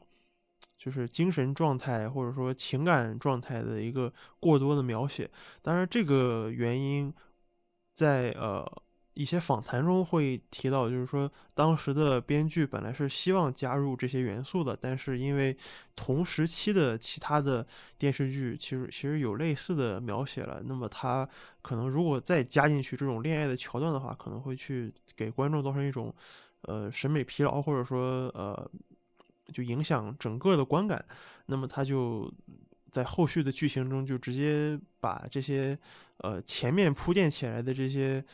[0.79, 5.31] 就是精神状态或者说情感状态的一个过多的描写，
[5.61, 7.13] 当然这个原因
[7.93, 8.65] 在呃
[9.15, 15.55] 一些访谈中会提到，就是说当时的编剧本来是希望加入这些元素的，但是因为
[15.95, 17.67] 同时期的其他的
[17.99, 21.29] 电视剧其实其实有类似的描写了，那么他
[21.61, 26.15] 可能如果再加进去这种恋爱的桥段的话，可能会去给观众造成一种。
[26.63, 28.71] 呃，审美疲劳，或者说呃，
[29.53, 31.05] 就影响整个的观感。
[31.47, 32.33] 那么他就
[32.91, 35.79] 在后续的剧情中，就直接把这些
[36.19, 38.25] 呃前面铺垫起来的这些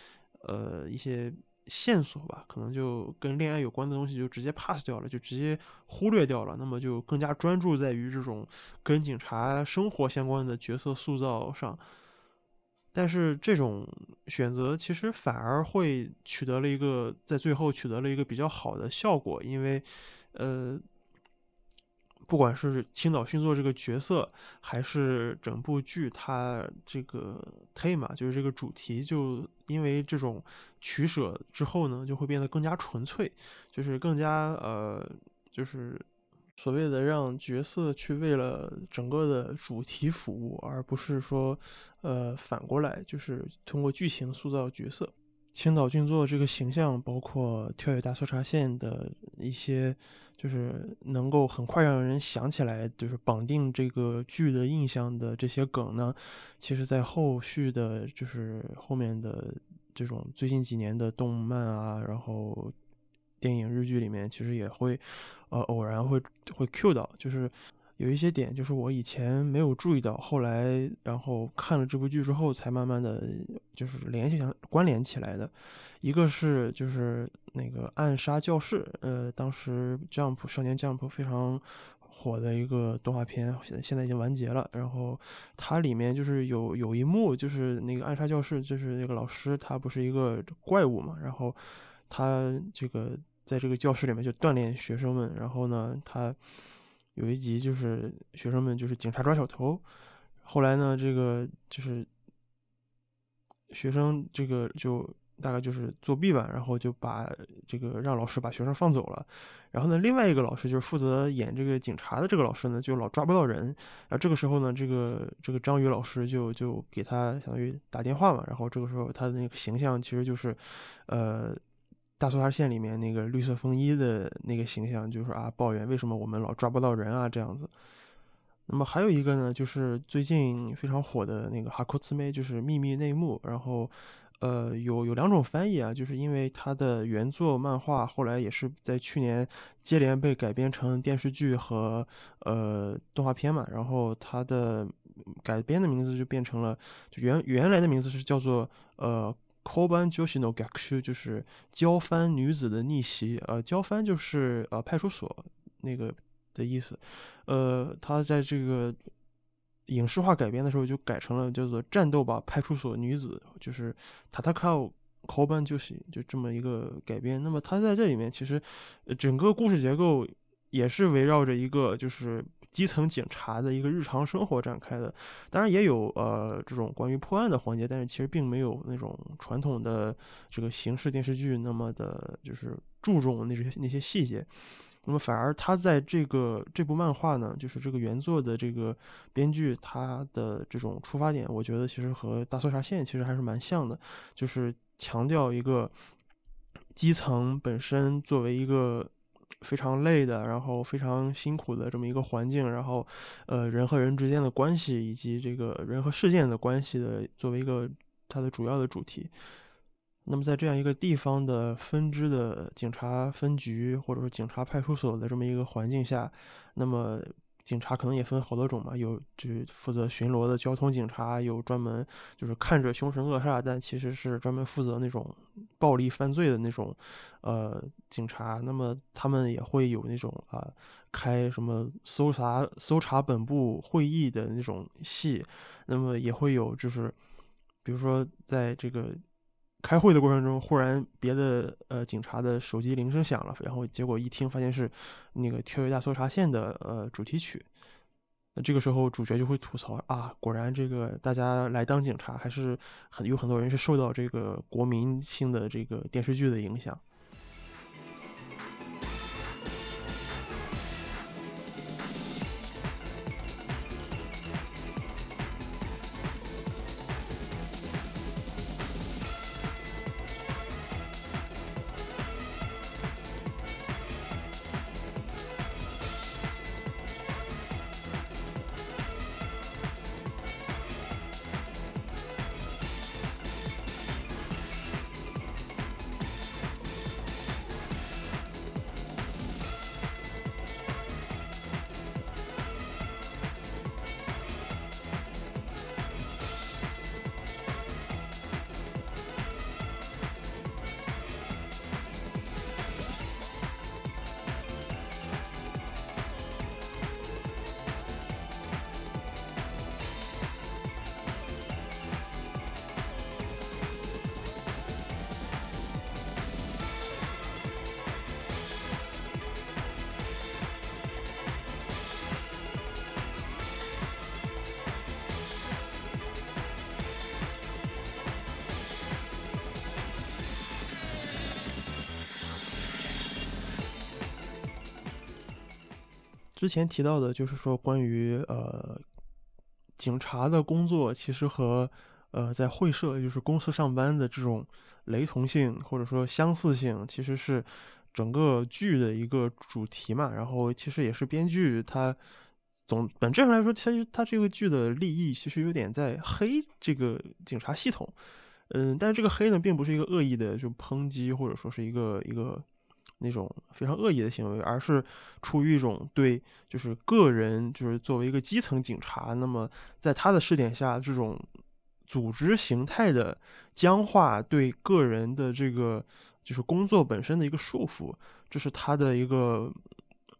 [0.42, 1.32] 呃一些
[1.66, 6.56] 线索吧，可能就跟恋爱有关的东西，就直接 pass 掉了，就直接忽略掉了。
[6.58, 8.46] 那么就更加专注在于这种
[8.82, 11.78] 跟警察生活相关的角色塑造上。
[12.98, 13.86] 但是这种
[14.26, 19.82] 选择其实反而会取得了一个在最后取得了一个比较好的效果，因为，
[20.32, 20.80] 呃，
[22.26, 24.32] 不管是青岛勋作这个角色，
[24.62, 30.42] 还是整部剧它这个 theme 就是这个主题，就因为这种
[30.80, 33.30] 取舍之后呢，就会变得更加纯粹，
[33.70, 35.06] 就是更加呃，
[35.52, 36.00] 就是。
[36.58, 41.56] 所谓的让角色去为了整个的主题服务，而不是说，
[42.00, 45.12] 呃，反过来就是通过剧情塑造角色。
[45.52, 49.94] 青岛俊作这个形象，包括跳跃大搜查线的一些，
[50.34, 56.14] 就是能够很快让人想起来，就是绑定这个剧的印象的这些梗呢，
[56.58, 59.54] 其实在后续的，就是后面的
[59.94, 62.72] 这种最近几年的动漫啊，然后。
[63.40, 64.98] 电影日剧里面其实也会，
[65.48, 66.20] 呃，偶然会
[66.54, 67.50] 会 cue 到，就是
[67.98, 73.22] 有一些点就是我以前没有注意到，后来然后看了这部剧之后才慢慢的
[73.74, 75.50] 就是联系上关联起来的。
[76.02, 81.60] 一个是就是那个暗杀教室，呃，当时 Jump 少年 Jump 非常
[81.98, 84.68] 火的一个动画片，现现在已经完结了。
[84.74, 85.18] 然后
[85.56, 91.54] 它里面就是有有一幕，就是那个暗杀教室，就是那个老师他不是一个怪物嘛，然后
[92.08, 96.34] 他这个在这个教室里面就锻炼学生们，然后呢他。
[97.16, 99.80] 有一集就是学生们就是警察抓小偷，
[100.42, 102.06] 后来呢，这个就是
[103.70, 105.02] 学生这个就
[105.40, 107.26] 大概就是作弊吧，然后就把
[107.66, 109.26] 这个让老师把学生放走了，
[109.70, 120.54] 然后呢，另外一个老师就是负责演这个警察的这个老师呢，就老抓不到人，然后这个时候呢，这个这个张宇老师就就给他相当于打电话嘛，然后这个时候他的那个形象其实就是，
[121.06, 121.56] 呃。
[122.18, 127.68] 大搜查线里面那个绿色风衣的那个形象，就是啊，抱怨为什么我们老抓不到人啊这样子。
[128.68, 133.38] 那么还有一个呢，就是最近非常火的那个哈库兹梅，就是秘密内幕。
[133.44, 133.88] 然后，
[134.40, 139.46] 呃，有有两种翻译啊，就是因为它的原作漫画后来也是在去年
[139.84, 142.06] 接连被改编成电视剧和
[142.40, 143.66] 呃动画片嘛。
[143.70, 144.88] 然后它的
[145.42, 146.76] 改编的名字就变成了，
[147.10, 149.32] 就原原来的名字是叫做呃。
[149.66, 155.44] Koban j o s h i n o Gakshu，就是交番女子的逆袭，呃，交番就是呃派出所
[155.80, 156.14] 那个
[156.54, 156.96] 的意思，
[157.46, 158.94] 呃，他在这个
[159.86, 163.92] 影视化改编的时候就改成了叫做战斗吧派出所女子，就是
[164.30, 164.68] 塔塔卡
[165.26, 167.42] 交班就是就这么一个改编。
[167.42, 168.62] 那么他在这里面其实
[169.18, 170.24] 整个故事结构
[170.70, 172.44] 也是围绕着一个就是。
[172.76, 175.10] 基层警察的一个日常生活展开的，
[175.48, 180.14] 当然也有呃这种关于破案的环节，但是其实并没有那种传统的
[180.50, 184.46] 这个刑事电视剧那么的，就是注重那些那些细节。
[185.06, 188.94] 那么反而他在这个这部漫画呢，就是这个原作的这个
[189.32, 193.98] 编剧他的这种出发点，我觉得其实和大搜查线其实还是蛮像的，
[194.34, 195.90] 就是强调一个
[196.94, 199.10] 基层本身作为一个。
[199.60, 203.06] 非常累的，然后非常辛苦的这么一个环境，然后，
[203.46, 207.90] 呃，人和人之间的关系，以及这个人和事件的关系的，作为一个
[208.28, 209.30] 它的主要的主题。
[210.24, 216.30] 那么，在这样一个地方的分支的警察分局，或者说警察派出所的这么一个环境下，
[216.74, 217.20] 那么。
[217.66, 222.06] 警察可能也分好多种嘛，有就是负责巡逻的交通警察，有专门
[222.36, 225.34] 就是看着凶神恶煞，但其实是专门负责那种
[225.76, 226.96] 暴力犯罪的那种
[227.40, 228.60] 呃警察。
[228.62, 230.64] 那么他们也会有那种啊
[231.10, 235.44] 开什么搜查搜查本部会议的那种戏，
[235.86, 237.12] 那么也会有就是
[237.82, 239.12] 比如说在这个。
[239.86, 244.90] 开会的过程中，忽然别的呃警察的手机铃声响了，然后结果一听发现是
[245.34, 247.64] 那个《跳跃大搜查线》的呃主题曲。
[248.54, 252.76] 那这个时候主角就会吐槽啊，果然这个大家来当警察，还是
[253.10, 256.98] 很有很多人是受到这个国民性的这个电视剧的影响。
[336.66, 339.00] 之前提到的，就是说关于呃
[339.96, 341.88] 警察的工作，其实和
[342.32, 344.66] 呃在会社，就是公司上班的这种
[345.04, 347.64] 雷同性或者说相似性，其实是
[348.12, 350.32] 整个剧的一个主题嘛。
[350.34, 352.16] 然后其实也是编剧他
[352.84, 358.12] 总本质上来说，其实他这个剧的立意其实有点在黑这个警察系统。
[358.70, 362.60] 嗯，但是这个黑呢，并不是一个恶意的就抨击，或者说是一个一个
[363.18, 365.02] 那种非常恶意的行为，而是
[365.40, 371.38] 出于一种对就是个人就是作为一个基层警察，那么在他的试点下，这种
[372.06, 373.36] 组织形态的
[373.74, 376.04] 僵化对个人的这个
[376.44, 378.14] 就是工作本身的一个束缚，
[378.50, 379.72] 这是他的一个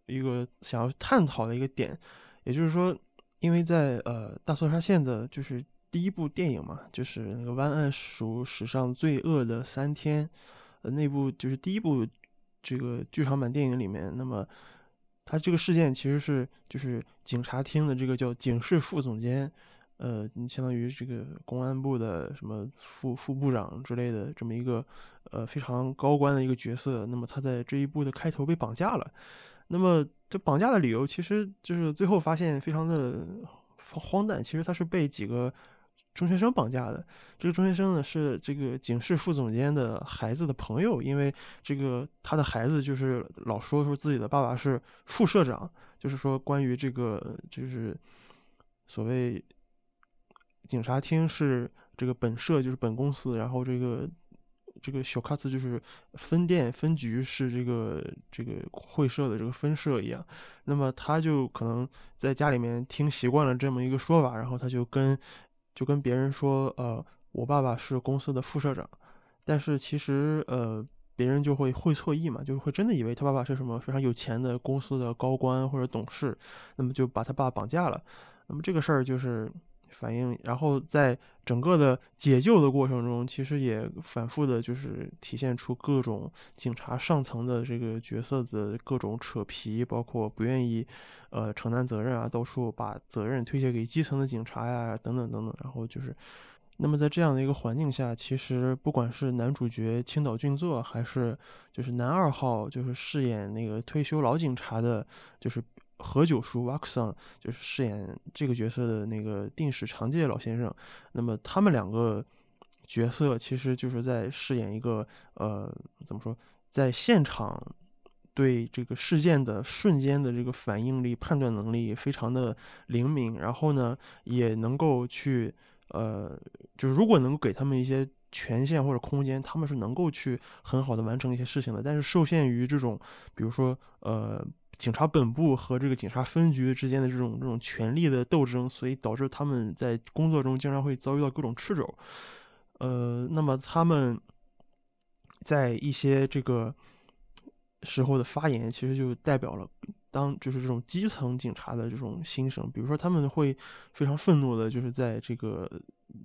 [0.06, 1.98] 一个想要探讨的一个点。
[2.44, 2.96] 也就是说，
[3.40, 10.28] 因为在呃大搜查线的就是第一部电影嘛，就是那个湾岸署史上最恶的三天。
[10.82, 12.06] 呃那部就是第一部
[12.66, 14.44] 这个剧场版电影里面，那么
[15.24, 19.48] 他这个事件其实是就是警察厅的这个叫警视副总监，
[19.98, 24.84] 呃，你相当于这个公安部的什么副副部长之类的这么一个
[25.30, 27.06] 呃非常高官的一个角色。
[27.06, 29.08] 那么他在这一部的开头被绑架了，
[29.68, 33.24] 那么这绑架的理由其实就是最后发现非常的
[33.92, 35.54] 荒诞，其实他是被几个。
[36.16, 37.06] 中学生绑架的
[37.38, 47.94] 这个中学生呢，是这个警视副总监的孩子的朋友，因为这个他的孩子就是老说说自己的爸爸是副社长，就是说关于这个就是
[48.86, 49.44] 所谓
[50.66, 54.08] 警察厅是这个本社就是本公司，然后这个
[54.80, 55.78] 这个小卡斯就是
[56.14, 58.02] 分店分局是这个
[58.32, 60.24] 这个会社的这个分社一样，
[60.64, 61.86] 那么他就可能
[62.16, 65.18] 在家里面听习惯了这么一个说法，然后他就跟。
[65.76, 68.88] 就跟别人说，呃，我爸爸是公司的副社长，
[69.44, 76.36] 但是其实，呃，别人就会会错意嘛，就会真的以为他爸爸是什么非常有钱的公司的高官或者董事，
[76.76, 78.02] 那么就把他爸绑架了。
[78.48, 79.52] 那么这个事儿就是
[79.88, 90.86] 反映，然后在整个的解救的过程中，其实也反复的就是体现出各种警察上层的这个角色的各种扯皮，包括不愿意。
[91.30, 95.54] 呃，承担责任啊，到处把责任推卸给基层的警察呀，等等等等。
[95.62, 96.16] 然后就是，
[96.78, 101.36] 那么在这样的一个环境下，其实不管是男主角青岛俊作，还是
[101.72, 105.06] 就是男二号，就是饰演那个退休老警察的，
[105.38, 105.62] 就是
[105.98, 110.72] 何九叔 w a x o n，就是饰演这个角色的那个定史长介老先生。
[111.12, 112.24] 那么他们两个
[112.86, 115.72] 角色，其实就是在饰演一个呃，
[116.04, 116.36] 怎么说，
[116.68, 117.60] 在现场。
[118.34, 122.54] 对这个事件的瞬间的这个反应力、判断能力非常的
[122.88, 125.50] 灵敏，然后呢，也能够去，
[125.88, 126.38] 呃，
[126.76, 131.82] 就是如果能给他们一些权限或者空间，他们是能够去很好的完成一些事情的。
[131.82, 133.00] 但是受限于这种，
[133.34, 134.46] 比如说，呃，
[134.78, 141.94] 警察本部和这个警察分局之间的这种这种权力的斗争，所以导致他们在工作中经常会遭遇到各种掣肘。
[142.78, 144.20] 呃，那么他们
[145.42, 146.74] 在一些这个。
[147.82, 149.68] 时候的发言其实就代表了
[150.10, 153.56] 当就是这种基层警察的这种心声，比如说他们会
[153.92, 155.70] 非常愤怒的，就是在这个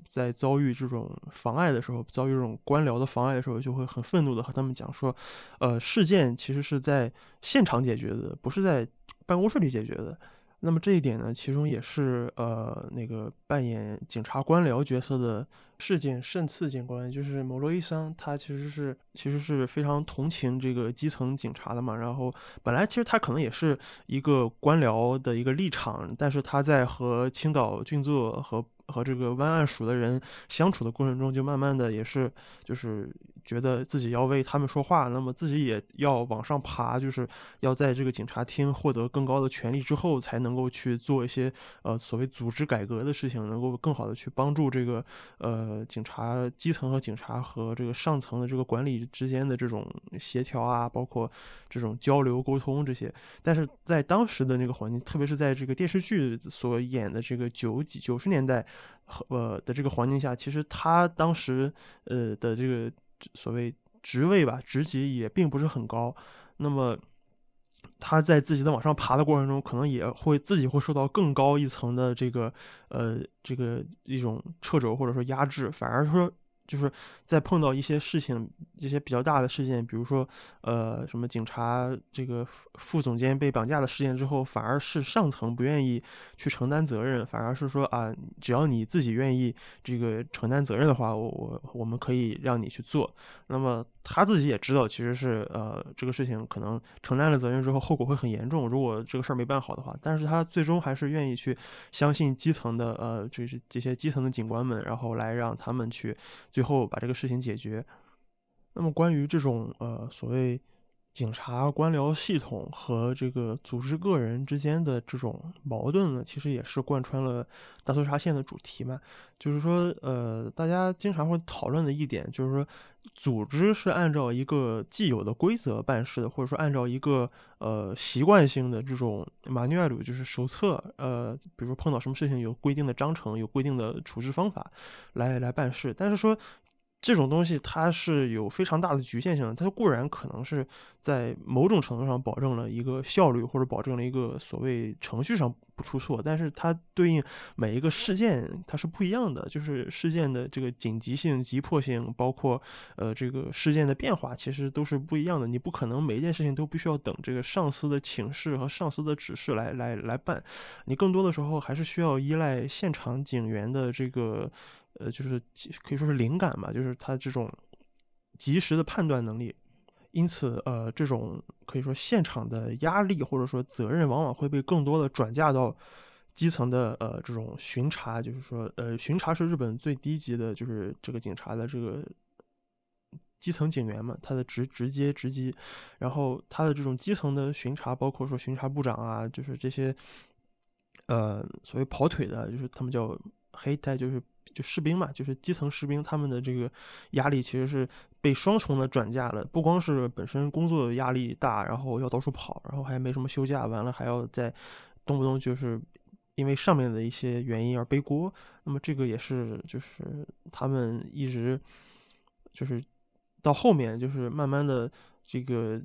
[0.08, 5.16] 在遭遇这种妨碍的时候，遭遇这种官僚的妨碍的时候，就会很愤怒的和他们讲说，
[5.60, 7.12] 呃，事件其实是在
[7.42, 8.88] 现场解决的，不是在
[9.26, 10.18] 办公室里解决的。
[10.64, 15.48] 那么这一点呢，其中也是呃那个扮演警察官僚角色的
[15.80, 21.96] 事件胜次警官，就是某罗伊桑，他其实是其实是非常同情这个基层警察的嘛。
[21.96, 22.32] 然后
[22.62, 23.76] 本来其实他可能也是
[24.06, 30.20] 一个官僚的一个立场，但是他在和青岛俊作和和这个湾岸署的人
[30.50, 32.32] 相处的过程中，就慢慢的也是
[32.64, 33.10] 就是。
[33.44, 37.28] 觉得自己要为他们说话，那么自己也要往上爬，就是
[37.62, 41.52] 要在这个警察厅获得更高的权利之后，才能够去做一些
[41.84, 45.04] 呃所谓组织改革的事情，能够更好的去帮助这个
[45.40, 49.86] 呃警察基层和警察和这个上层的这个管理之间的这种
[50.20, 51.30] 协调啊，包括
[51.70, 53.14] 这种交流沟通这些。
[53.42, 58.66] 但是在当时的那个环境，特别是在这个电视剧所演的这个九几九十年代
[59.30, 61.72] 呃的这个环境下，其实他当时
[62.06, 62.92] 呃的这个。
[63.34, 66.16] 所谓职位吧，职级也并不是很高。
[66.58, 66.98] 那么
[68.00, 72.54] 他在自己的往上爬的过程中，可能也会自己会受到更高一层的这个
[72.90, 76.32] 呃这个一种掣肘或者说压制，反而说。
[76.72, 76.90] 就是
[77.26, 80.26] 在碰到一些事情，一些比较大的事件，比如说，
[80.62, 86.02] 呃，什么警察这个副总监被绑架的事件之后，反而是上层不愿意
[86.38, 89.54] 去承担责任，反而是说啊，只要你自己愿意
[89.84, 93.14] 这个承担责任的话，我我我们可以让你去做。
[93.48, 98.70] 那么他自己也知道，其实是呃这个事情可能承担了责任之后，后果会很严重。
[98.70, 101.56] 如果这个事儿没办好的话，但是他最终还是愿意去
[101.92, 106.16] 相信基层的呃，就是这些基层的警官们，然后来让他们去
[106.62, 107.86] 后把这个事情解决。
[108.74, 110.60] 那么关于这种呃所谓
[111.14, 117.46] 警察官僚系统和这个组织个人之间的这种矛盾呢，其实也是贯穿了
[117.84, 119.00] 大搜查线的主题嘛。
[119.38, 122.68] 就是说，呃，大家经常会讨论的一点，就是说，
[123.14, 134.72] 组织是按照一个既有的规则办事的，或者说按照一个呃习惯性的这种 manual，就是手册，呃，比如说碰到什么事情有规定的章程，有规定的处置方法
[135.14, 135.94] 来来办事。
[135.94, 136.38] 但是说。
[137.04, 140.64] 这种东西它是有非常大的局限性的，它固然可能是
[141.02, 147.22] 在某种程度上保证了一个效率，或者保证了一个所谓程序上不出错，但是它对应
[147.56, 152.62] 每一个事件它是不一样的，就是事件的这个紧急性、急迫性，包括
[152.96, 155.48] 呃这个事件的变化，其实都是不一样的。
[155.48, 160.42] 你不可能每一件事情都必须要等这个上司的请示和上司的指示来来来办，
[160.86, 164.50] 你更多的时候还是需要依赖现场警员的这个。
[165.00, 165.42] 呃，就是
[165.82, 167.50] 可以说是灵感吧，就是他这种
[168.38, 169.56] 及时的判断能力，
[170.12, 175.74] 因此，呃，这种可以说现场的压力或者说责任，往往会被更多的转嫁到
[176.34, 182.04] 基层的呃这种巡查，就是说，呃，巡查是日本最低级的，就是这个警察的这个
[183.40, 185.56] 基层警员嘛，他的直直接直击，
[186.00, 189.96] 然后他的这种基层的巡查，包括说巡查部长啊，就是这些，
[191.06, 193.18] 呃，所谓跑腿的，就是他们叫
[193.54, 194.22] 黑带，就是。
[194.54, 196.72] 就士兵嘛，就是基层士兵，他们的这个
[197.12, 197.88] 压力其实是
[198.20, 199.44] 被双重的转嫁了。
[199.46, 204.54] 不光是本身工作压力大，然后要到处跑，然后还没什么休假，完了还要再
[205.06, 205.80] 动不动就是
[206.36, 208.34] 因为上面的一些原因而背锅。
[208.64, 211.60] 那么这个也是，就是他们一直
[212.54, 212.84] 就是
[213.42, 214.92] 到后面，就是慢慢的
[215.26, 215.82] 这个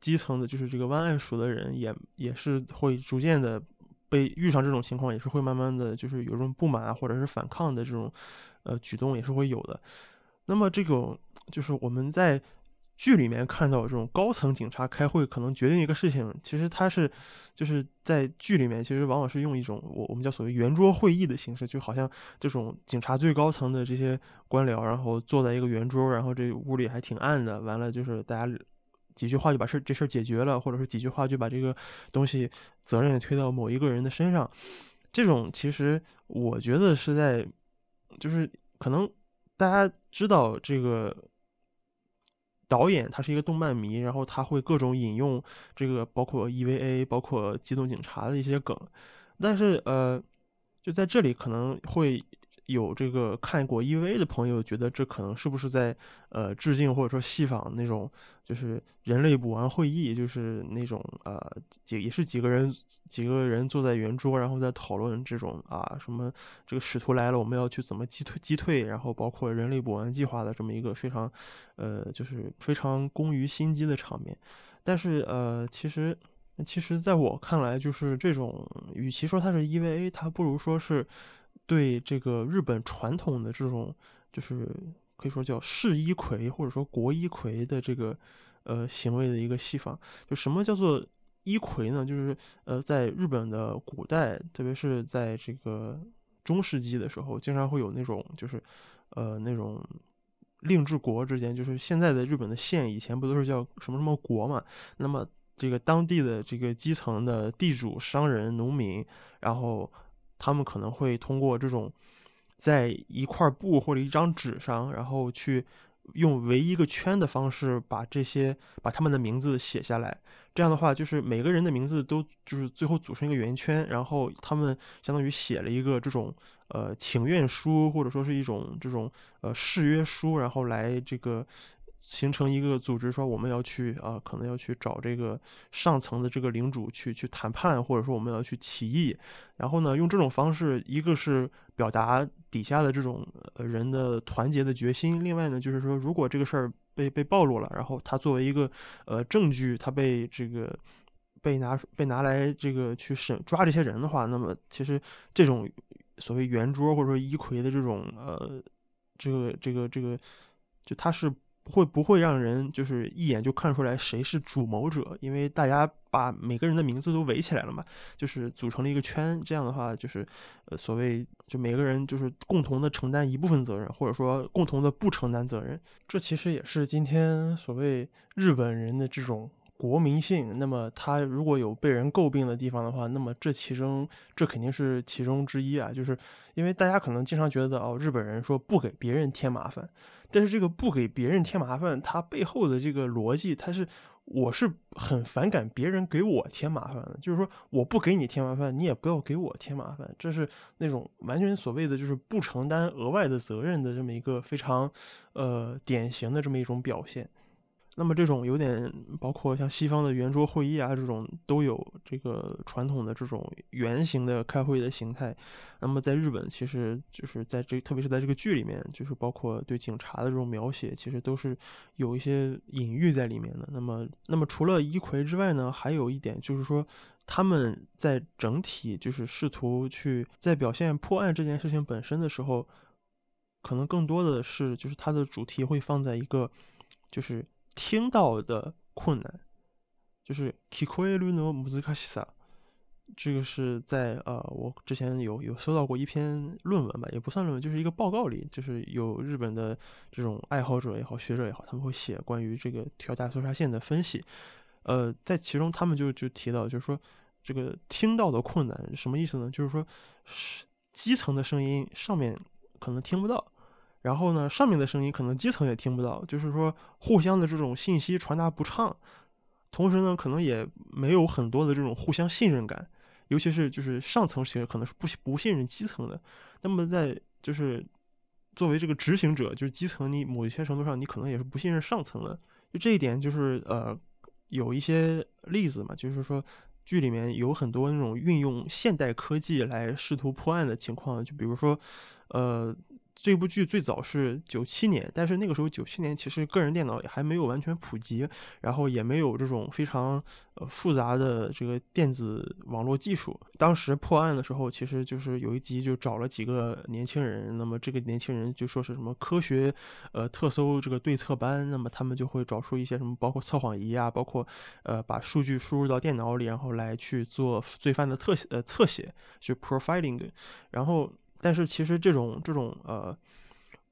[0.00, 3.62] 基层的，就是这个湾岸署的人也也是会逐渐的。
[4.14, 8.08] 被遇上这种情况，也是会慢慢的就是有这种不满啊，或者是反抗的这种，
[8.62, 9.80] 呃，举动也是会有的。
[10.46, 11.18] 那么这种
[11.50, 12.40] 就是我们在
[12.96, 17.10] 剧里面看到这种高层警察开会，可能决定一个事情，其实他是
[17.56, 22.08] 就是在剧里面，其实往往是用一种我我们叫所谓圆桌会议的形式，就好像
[22.38, 28.58] 这种警察最高层的这些官僚，然后坐在一个圆桌，然后这屋里还挺暗的，完了就是大家。
[29.14, 31.74] 几句话就把事这事儿解决了，或者是几句话就把这个
[32.12, 32.50] 东西
[32.82, 34.50] 责任推到某一个人的身上，
[35.12, 37.46] 这种其实我觉得是在，
[38.18, 39.08] 就是可能
[39.56, 41.16] 大家知道这个
[42.68, 45.42] 导演他是一个动漫迷，然后他会各种引用
[45.76, 48.76] 这个包括 EVA、包括机动警察的一些梗，
[49.40, 50.22] 但是呃，
[50.82, 52.22] 就在这里可能会。
[52.66, 55.94] 有这个看过 EVA 的朋友觉得这可能是不是在
[56.30, 58.10] 呃致敬或者说戏仿那种
[58.42, 61.38] 就是人类补完会议，就是那种呃
[61.84, 62.74] 几也是几个人
[63.06, 66.32] 几个人坐在圆桌，然后在讨论这种啊什么
[66.66, 71.30] 这个使徒来了，我们要去怎么击退击退，然后包括人类补完计划的这么一个非常
[71.76, 74.34] 呃就是非常工于心机的场面。
[74.82, 76.16] 但是呃其实
[76.64, 81.06] 其实在我看来，就是这种与其说它是 EVA，它不如说是。
[81.66, 83.94] 对这个日本传统的这种，
[84.32, 84.68] 就是
[85.16, 88.14] 可以说叫市一魁或者说国一魁的这个
[88.64, 89.98] 呃行为的一个西方。
[90.26, 91.02] 就什么叫做
[91.44, 92.04] 一魁呢？
[92.04, 95.98] 就是呃，在日本的古代，特别是在这个
[96.44, 98.62] 中世纪的时候，经常会有那种就是
[99.10, 99.82] 呃那种
[100.60, 104.62] 令治国之间，就是现在的日本的县以前不都是叫什么什么国嘛？
[104.98, 109.02] 那么这个当地的这个基层的地主、商人、农民，
[109.40, 109.90] 然后。
[110.38, 111.92] 他们可能会通过这种，
[112.56, 115.64] 在一块布或者一张纸上，然后去
[116.14, 120.18] 用围一个圈的方式，把这些把他们的名字写下来。
[120.54, 126.32] 这样的话，就是每个人的名字都就是最后组成一个圆圈，然后他们相当于写了一个这种
[126.68, 129.10] 呃请愿书，或者说是一种这种
[129.40, 131.46] 呃誓约书，然后来这个。
[132.06, 135.40] 形成一个组织，说我们要去啊，可能要去找这个
[135.72, 139.16] 上层的这个领主去去谈判，或者说我们要去起义，
[139.56, 143.26] 然后呢，用这种方式，一个是表达底下的这种
[143.56, 148.70] 人的团结的决心，另外呢，就是说如果这个事儿被被暴露了，然后他作为一个
[149.06, 150.78] 呃证据，他被这个
[151.40, 155.00] 被拿被拿来这个去审抓这些人的话，那么其实
[155.32, 155.66] 这种
[156.18, 158.62] 所谓圆桌或者说一魁的这种呃
[159.16, 160.18] 这个这个这个，
[160.84, 161.32] 就他是。
[161.72, 165.16] 会不会让人就是一眼就看出来谁是主谋者？
[165.20, 167.84] 因为大家把每个人的名字都围起来了嘛，
[168.16, 169.40] 就是组成了一个圈。
[169.44, 170.26] 这样的话，就是
[170.66, 175.80] 呃，所谓就每个人就是共同的承担一部分责任，或者说共同的不承担责任。
[176.06, 180.58] 这其实也是今天所谓日本人的这种国民性。
[180.58, 185.92] 那么他如果有被人诟病的地方的话，那么这其中这肯定是其中之一啊。
[185.92, 186.16] 就是
[186.54, 189.88] 因为大家可能经常觉得哦，日本人说不给别人添麻烦。
[190.30, 193.86] 但是这个不给别人添麻烦，它背后的这个逻辑，它是
[194.24, 200.48] 我是很反感别人给我添麻烦的，就是说我不给你添麻烦，你也不要给我添麻烦，这是
[200.78, 204.90] 那种完全所谓的就是不承担额外的责任的这么一个非常
[205.34, 207.28] 呃典型的这么一种表现。
[207.96, 215.32] 那么这种有点包括像西方的圆桌会议啊，这种都有这个传统的这种圆形的开会的形态。
[215.80, 221.56] 那么在日本，其实就是在这，特别是在这个剧里面，就是包括对警察的这种描写，其实都是
[221.94, 223.68] 有一些隐喻在里面的。
[223.70, 226.84] 那么，那么除了一奎之外呢，还有一点就是说，
[227.24, 232.66] 他们在整体就是试图去在表现破案这件事情本身的时候，
[233.62, 236.50] 可能更多的是就是它的主题会放在一个
[237.10, 237.46] 就是。
[237.74, 239.40] 听到的困难，
[240.24, 242.24] 就是 kikoeru no muzukashisa，
[243.16, 249.78] 这个是在呃，我之前有有搜到过一篇论文吧，也不算论文，就是一个报告里，就是有日本的
[250.10, 254.24] 这种爱好者也好，学者也好，他们会写关于这个调大搜查线的分析。
[254.84, 256.98] 呃，在其中他们就就提到，就是说
[257.42, 259.50] 这个听到的困难什么意思呢？
[259.50, 259.86] 就是说
[260.24, 262.38] 是基层的声音上面
[262.78, 263.52] 可能听不到。
[264.04, 268.94] 然后呢，上面的声音可能基层也听不到，就是说互相的这种信息传达不畅，
[269.70, 272.86] 同时呢，可能也没有很多的这种互相信任感，
[273.28, 276.20] 尤其是就是上层其实可能是不不信任基层的。
[276.60, 277.82] 那么在就是
[278.54, 282.38] 作为这个执行者，就是基层，你某一些程度上你可能也是不信任上层的。
[282.74, 283.98] 就这一点，就是呃
[284.50, 286.44] 有一些例子嘛，就是说
[286.84, 291.80] 剧里面有很多那种运用现代科技来试图破案的情况，就比如说
[292.28, 292.76] 呃。
[293.14, 298.28] 这部剧最早是九七年，但是那个时候九七年其实个人电脑也还没有完全普及，
[298.60, 300.22] 然后也没有这种非常
[300.54, 303.40] 呃复杂的这个电子网络技术。
[303.56, 309.72] 当时破案的时候，其实就是有一集就找了几个年轻人，那么这个年轻人就说是什么科学
[310.12, 314.46] 呃特搜这个对策班，那么他们就会找出一些什么包括测谎仪啊，包括
[314.82, 320.20] 呃把数据输入到电脑里，然后来去做罪犯的特写呃侧写，就 profiling，
[320.72, 321.10] 然后。
[321.44, 323.14] 但是其实这种这种呃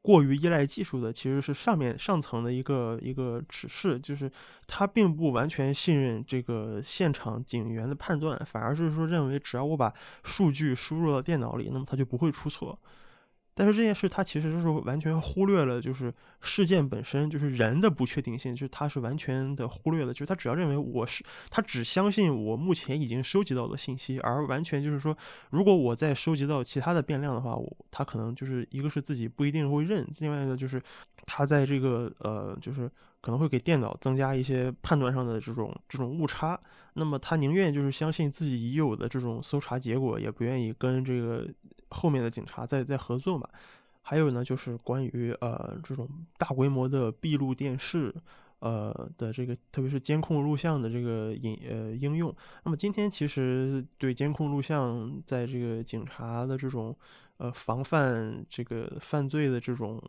[0.01, 4.33] 过于依赖技术的，其实是上面上层的一个一个指示，就是
[4.67, 9.93] 他并不完全信任这个现场警员的判断，反而就是说认为只要我把
[10.25, 12.79] 数据输入到电脑里，那么他就不会出错。
[13.55, 25.15] 但是这件事，他其实就是完全忽略了，就是事件本身就是人的不确定性，就是他是完全的忽略了，就是他只要认为我是，他只相信我目前已经收集到的信息，而完全就是说，
[25.51, 30.83] 如果我再收集到其他的变量的话，我他可能就是一个是自己不一定会认，另外一个就是
[31.27, 32.91] 他在这个呃，就是
[33.21, 36.59] 可能会给电脑增加一些判断上的这种这种误差，
[36.95, 41.47] 那么他宁愿就是相信自己已有的这种搜查结果，也不愿意跟这个。
[41.93, 43.49] 后面的警察在在合作嘛，
[44.01, 48.15] 还有呢，就是关于呃这种大规模的闭路电视，
[48.61, 52.35] 呃的这个，特别是监控录像的这个引呃应用。
[52.65, 56.97] 那么今天其实对监控录像在这个警察的这种
[57.37, 60.03] 呃防范这个犯罪的这种。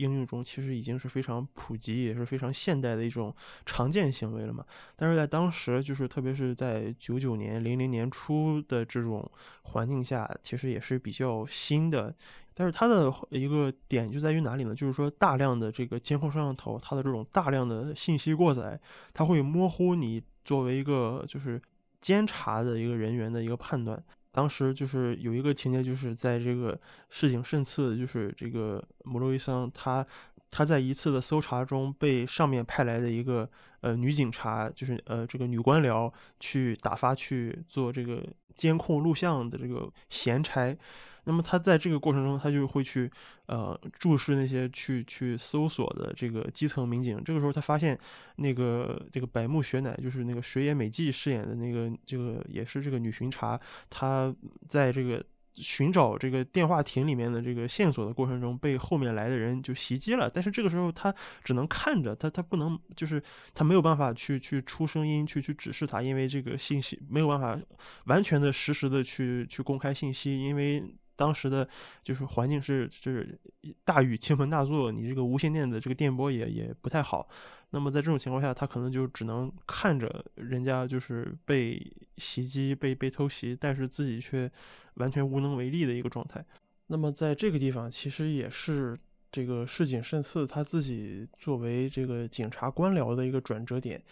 [0.00, 3.34] 应用中其实已经是非常普及，也是非常现代的一种
[3.66, 4.64] 常见行为了嘛。
[4.96, 9.30] 但是在当时，就是特别是在九九年、零零年初的这种
[9.62, 12.14] 环境下，其实也是比较新的。
[12.54, 14.74] 但是它的一个点就在于哪里呢？
[14.74, 18.78] 就是说，大量的这个监控摄像头，它的这种大量的信息过载，
[19.14, 21.60] 它会模糊你作为一个就是
[22.00, 24.02] 监察的一个人员的一个判断。
[24.32, 26.78] 当时就是有一个情节，就是在这个
[27.08, 30.06] 市井甚次，就是这个摩洛伊桑，他
[30.50, 33.48] 他在一次的搜查中被上面派来的一个
[33.80, 38.24] 呃女警察，就是呃这个女官僚去打发去做这个
[38.54, 40.76] 监控录像的这个闲差。
[41.24, 43.10] 那么他在这个过程中，他就会去，
[43.46, 47.22] 呃，注视那些去去搜索的这个基层民警。
[47.24, 47.98] 这个时候，他发现
[48.36, 54.34] 那个这个百木雪乃，就是那个水野美纪饰演的那个这个也是这个女巡查，她
[54.66, 55.22] 在这个
[55.56, 60.30] 寻找这个电话亭里面的这个线索的过程中，被后面来的人就袭击了。
[60.30, 61.14] 但是这个时候，他
[61.44, 67.58] 只能看着，他他不能，就是他没有办法去去出声音去去指示他，因为这个信息没有办法
[68.04, 70.82] 完全的实时的去去公开信息，因为。
[71.20, 71.68] 当时的
[72.02, 73.38] 就是环境是就是
[73.84, 77.28] 大雨倾盆大作，你这个无线电的这个电波也也不太好。
[77.72, 81.78] 那么在这种情况下，他可能就只能看着人家就是被
[82.16, 84.50] 袭击、被被偷袭，但是自己却
[84.94, 86.42] 完全无能为力的一个状态。
[86.86, 88.98] 那么在这个地方，其实也是
[89.30, 94.02] 这个市井慎次他自己作为这个警察官僚的一个转折点。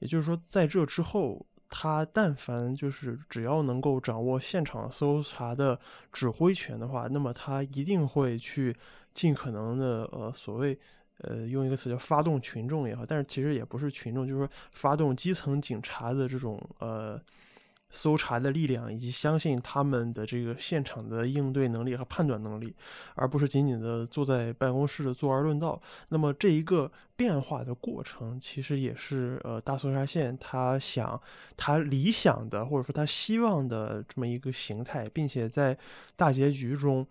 [0.00, 1.46] 也就是说，在这之后。
[1.68, 5.78] 他但凡就是只要能够掌握现场搜查的
[6.12, 8.76] 指挥权的话，那么他一定会去
[9.12, 10.78] 尽可能的呃所谓
[11.18, 17.20] 呃，用一个词叫发动群众也好，但是其实也不是群众，就是说发动基层警察的这种呃。
[17.90, 22.74] 搜查的力量，以及相信他们的这个现场的应对能力和判断能力，
[23.14, 25.80] 而不是仅仅的坐在办公室的坐而论道。
[26.08, 31.20] 那么这一个变化的过程，其实也是呃大搜查线他想
[31.56, 35.76] 他理想的或者说他希望的这么一个形态，并且在
[36.16, 37.06] 大结局中。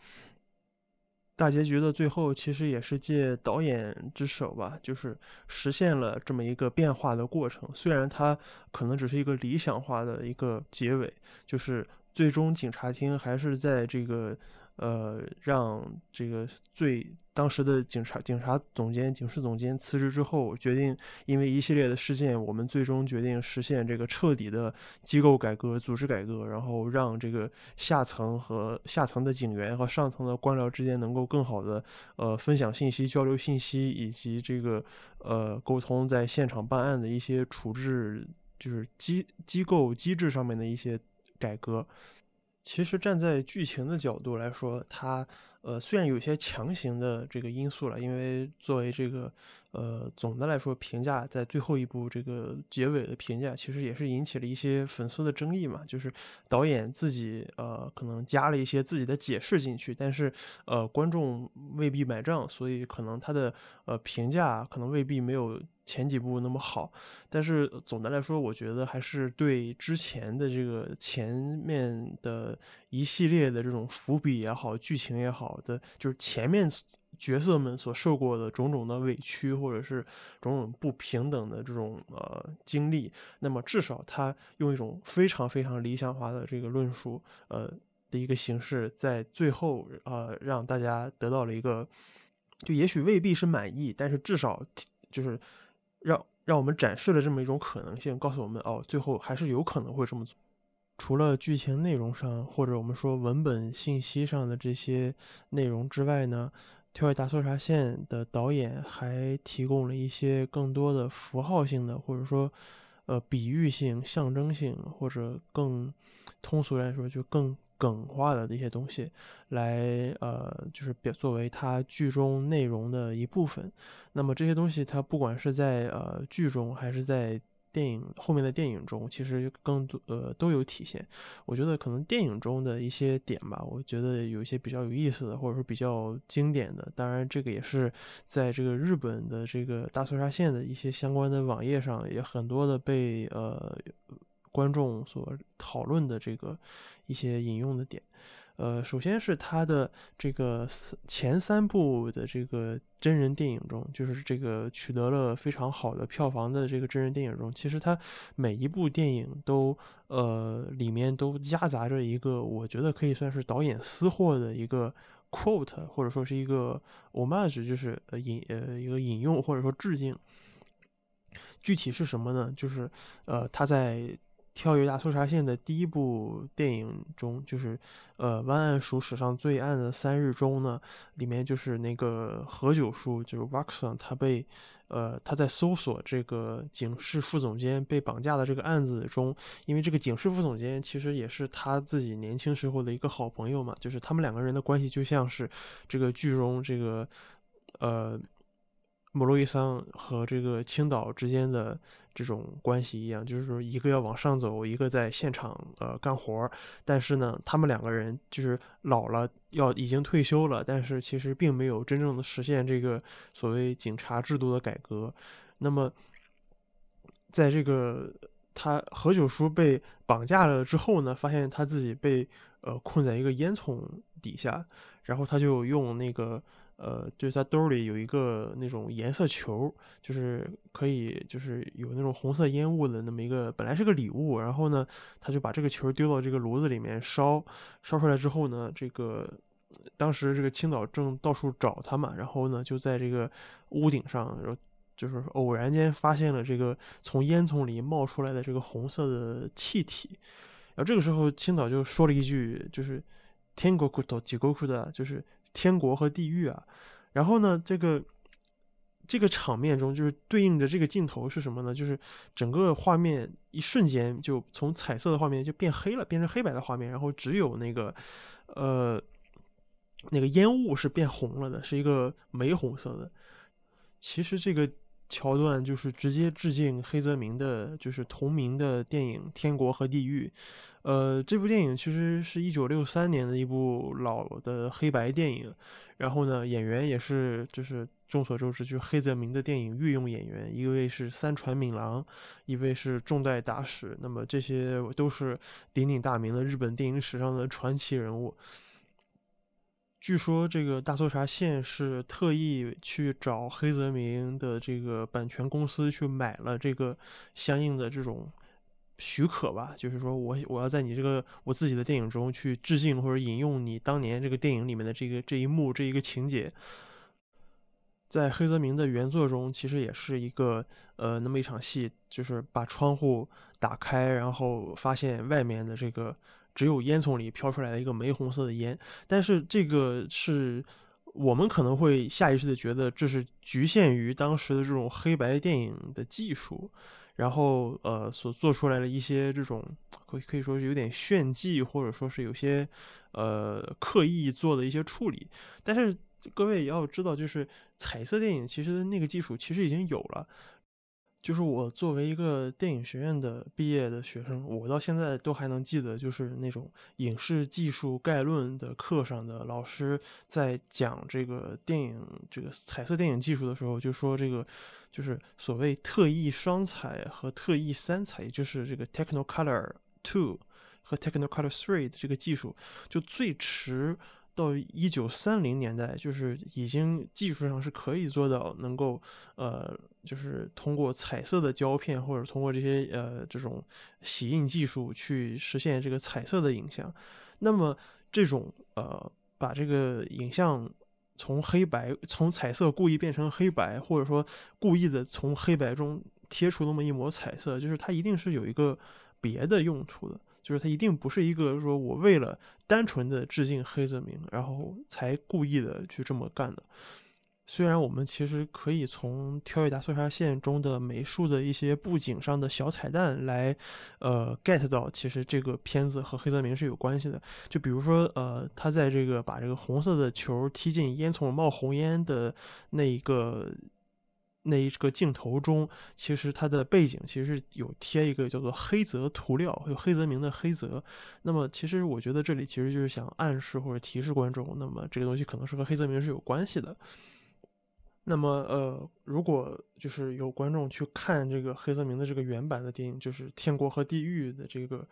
[1.36, 5.18] 大结局的最后，其实也是借导演之手吧，就是
[5.48, 7.70] 实现了这么一个变化的过程。
[7.74, 8.38] 虽然它
[8.72, 11.14] 可能只是一个理想化的一个结尾，
[11.46, 14.38] 就是最终警察厅还是在这个。
[14.78, 24.74] 呃，让这个最当时的警察、警察总监、警视总监辞职之后，决定因为一系列的事件，我们最终决定实现这个彻底的
[25.04, 31.84] 机构改革、组织改革，然后让这个下层和下层的警员和上层的官僚之间能够更好的
[32.16, 34.82] 呃分享信息、交流信息，以及这个
[35.18, 38.26] 呃沟通在现场办案的一些处置，
[38.58, 40.98] 就是机机构机制上面的一些
[41.38, 41.86] 改革。
[42.66, 45.26] 其实站在剧情的角度来说，它
[45.62, 49.32] 呃虽然有些强行的这个因素了，因为作为这个
[49.70, 56.12] 呃总的来说评价在最后一部这个结尾的评价，其实也是引起了一些粉丝的争议嘛，就是
[56.50, 60.34] 导演自己呃可能加了一些自己的解释进去，但是
[60.66, 63.54] 呃观众未必买账，所以可能他的
[63.86, 65.62] 呃评价可能未必没有。
[65.86, 66.92] 前几部那么好，
[67.30, 72.58] 但是总的来说，我觉得还是对之前的这个前面的
[72.90, 76.68] 一系列的这种伏笔也好，剧情也好的，就是前面
[77.20, 80.04] 角色们所受过的种种的委屈，或者是
[80.42, 87.72] 种种不平等的这种呃经历，那么至少他用一种非常非常理想化的这个论述，呃
[88.10, 91.88] 的一个形式，在最后呃让大家得到了一个，
[92.60, 94.66] 就也许未必是满意，但是至少
[95.12, 95.40] 就是。
[96.06, 100.38] 让让我们展示了这么一种可能性，告诉我们哦，最后还是有可能会这么做。
[101.00, 105.16] 除了剧情内容上，或者我们说文本信息上的这些
[105.50, 106.52] 内容之外呢，
[106.94, 112.54] 《跳跃大搜查线》的导演还提供了一些更多的符号性的，或者说
[113.08, 115.92] 呃比喻性、象征性，或者更
[116.42, 117.58] 通俗来说就更。
[117.78, 119.12] 梗化的这些东西，
[119.50, 123.72] 来呃，就是表作为它剧中内容的一部分。
[124.14, 127.40] 那么这些东西，它不管是在呃剧中，还是在
[127.72, 131.06] 电影后面的电影中，其实更多呃都有体现。
[131.46, 136.90] 我觉得可能电影中的一些点吧，我觉得有一些比较有意思的，或者说比较经典的。
[136.96, 137.92] 当然，这个也是
[138.26, 143.78] 在这个日本的这个大搜查线的一些相关的网页上，也很多的被呃。
[144.56, 146.58] 观众所讨论的这个
[147.08, 148.02] 一些引用的点，
[148.56, 150.66] 呃，首先是他的这个
[151.10, 158.00] 前三部的这个真人电影中，就是这个取得了非常好的票房的这个真人电影中，其实他
[158.38, 159.78] 每一部电影都
[160.08, 164.94] 呃里面都夹杂着一个我觉得可以算是导演私货的一个
[165.32, 166.82] quote，或者说是一个
[167.12, 170.18] homage，就是呃引呃一个引用或者说致敬。
[171.62, 172.54] 具体是什么呢？
[172.56, 172.90] 就是
[173.26, 174.18] 呃他在。
[174.56, 177.78] 跳跃大搜查线的第一部电影中，就是
[178.16, 180.82] 呃，湾岸署史上最暗的三日中呢，
[181.16, 184.44] 里面就是那个何九叔，就是 Waxon，他被
[184.88, 189.36] 呃他在搜索这个警视副总监被绑架的这个案子中，
[189.66, 195.48] 因为这个警视副总监其实也是他自己年轻时候的一个好朋友嘛，就是他们两个人的关系就像是
[195.88, 197.08] 这个剧中这个
[197.80, 198.18] 呃。
[199.18, 201.80] 莫洛伊桑和这个青岛之间的
[202.14, 206.52] 这种关系一样，就是说一个要往上走，一个在现场呃干活儿
[206.84, 213.02] 但是呢，他们两个人就是老了，要已经退休了，但是其实并没有真正的实现这个
[213.34, 215.14] 所谓警察制度的改革。
[215.60, 215.90] 那么，
[217.32, 218.14] 在这个
[218.54, 222.28] 他何九叔被绑架了之后呢，发现他自己被
[222.60, 223.82] 呃困在一个烟囱
[224.22, 224.66] 底下，
[225.04, 226.44] 然后他就用那个。
[226.78, 234.40] 呃，就是他兜里有一个那种颜色球，就是可以，就是有那种红色烟雾的那么一个，本来是个礼物。
[234.40, 234.86] 然后呢，
[235.22, 237.42] 他就把这个球丢到这个炉子里面烧，
[237.82, 239.26] 烧出来之后呢，这个
[239.96, 243.32] 当时这个青岛正到处找他嘛，然后呢，就在这个
[243.70, 244.60] 屋顶上，然后
[244.98, 250.10] 就是偶然间发现了这个从烟囱里冒出来的这个红色的气体。
[250.76, 253.02] 然后这个时候，青岛就说了一句，就是
[253.56, 255.24] “天国苦头，地国苦的”，就是。
[255.56, 256.64] 天国和地狱啊，
[257.14, 258.04] 然后呢，这个
[259.08, 261.74] 这个场面中就是对应着这个镜头是什么呢？
[261.74, 261.98] 就是
[262.36, 267.96] 整个画面一瞬间就从彩色的画面就变黑了，变成黑白的画面，然后只有那个
[268.48, 269.02] 呃
[270.12, 273.10] 那个烟雾是变红了的，是一个玫红色的。
[274.00, 274.70] 其实这个
[275.08, 280.28] 桥段就是直接致敬黑泽明的，就是同名的电影《天国和地狱》。
[280.82, 285.54] 呃，这部电影其实是一九六三年的一部老的黑白电影，
[285.98, 292.06] 然后呢，演员也是就是众所周知，就是黑泽明的电影御用演员，一位是三船敏郎，
[292.46, 295.40] 一位是重代大使，那么这些都是
[295.74, 298.36] 鼎鼎大名的日本电影史上的传奇人物。
[300.06, 306.96] 据说这个大搜查线是特意去找黑泽明的这个版权公司去买了这个
[307.34, 308.32] 相应的这种。
[309.00, 316.54] 许可吧，就是说我我要在你这个我自己的电影中去致敬或者引用你当年这个电影里面的这个这一幕这一个情节，
[318.08, 320.64] 在黑泽明的原作中，其实也是一个
[320.98, 323.28] 呃那么一场戏，就是把窗户
[323.58, 326.16] 打开，然后发现外面的这个
[326.56, 330.66] 只有烟囱里飘出来的一个玫红色的烟，但是这个是
[331.14, 336.72] 我们可能会下意识的觉得这是局限于当时的这种黑白电影的技术。
[337.18, 339.64] 然后，呃，所做出来的一些这种，
[340.06, 342.68] 可可以说是有点炫技，或者说是有些，
[343.14, 345.26] 呃，刻意做的一些处理。
[345.64, 345.96] 但是
[346.34, 347.48] 各位也要知道，就是
[347.78, 350.28] 彩色电影其实那个技术其实已经有了。
[351.26, 362.00] 就是我作为一个电影学院的毕业的学生，我到现在都还能记得，就是那种影视技术概论的课上的老师在讲这个电影
[362.30, 364.46] 这个彩色电影技术的时候，就说这个
[364.92, 369.72] 就是所谓特异双彩和特异三彩，也就是这个 Technicolor
[370.04, 370.40] Two
[370.84, 372.56] 和 Technicolor Three 的这个技术，
[372.88, 373.98] 就最迟。
[374.36, 379.02] 到一九三零年代，就是已经技术上是可以做到能够，
[379.36, 383.64] 呃，就是通过彩色的胶片或者通过这些呃这种
[384.02, 386.94] 洗印技术去实现这个彩色的影像。
[387.40, 387.76] 那么
[388.12, 390.70] 这种呃把这个影像
[391.18, 394.26] 从黑白从彩色故意变成黑白，或者说
[394.60, 398.78] 故意的从黑白中贴出那么一抹彩色，就是它一定是有一个
[399.22, 400.20] 别的用途的。
[400.46, 402.38] 就是它一定不是一个说我为了
[402.68, 406.62] 单纯的致敬黑泽明，然后才故意的去这么干的。
[407.48, 413.56] 虽然我们其实可以从《跳跃大搜查线》中的美术的一些布景上的小彩蛋来，
[413.98, 417.20] 呃，get 到其实这个片子和黑泽明是有关系的。
[417.50, 422.36] 就比如说，呃，他在这个把这个红色的球踢进烟囱冒红烟的
[422.70, 423.52] 那一个。
[424.48, 430.84] 那一个镜头中，其实它的背景其实有贴一个叫做黑泽涂料，有黑泽明的黑泽。
[431.24, 436.78] 那么，其实我觉得这里其实就是想暗示或者提示观众，那么这个东西可能是和黑泽明是有关系的。
[438.04, 444.88] 那么，呃，如果就是有观众去看这个黑泽明的这个原版的电影，就是《天国和地狱》的这个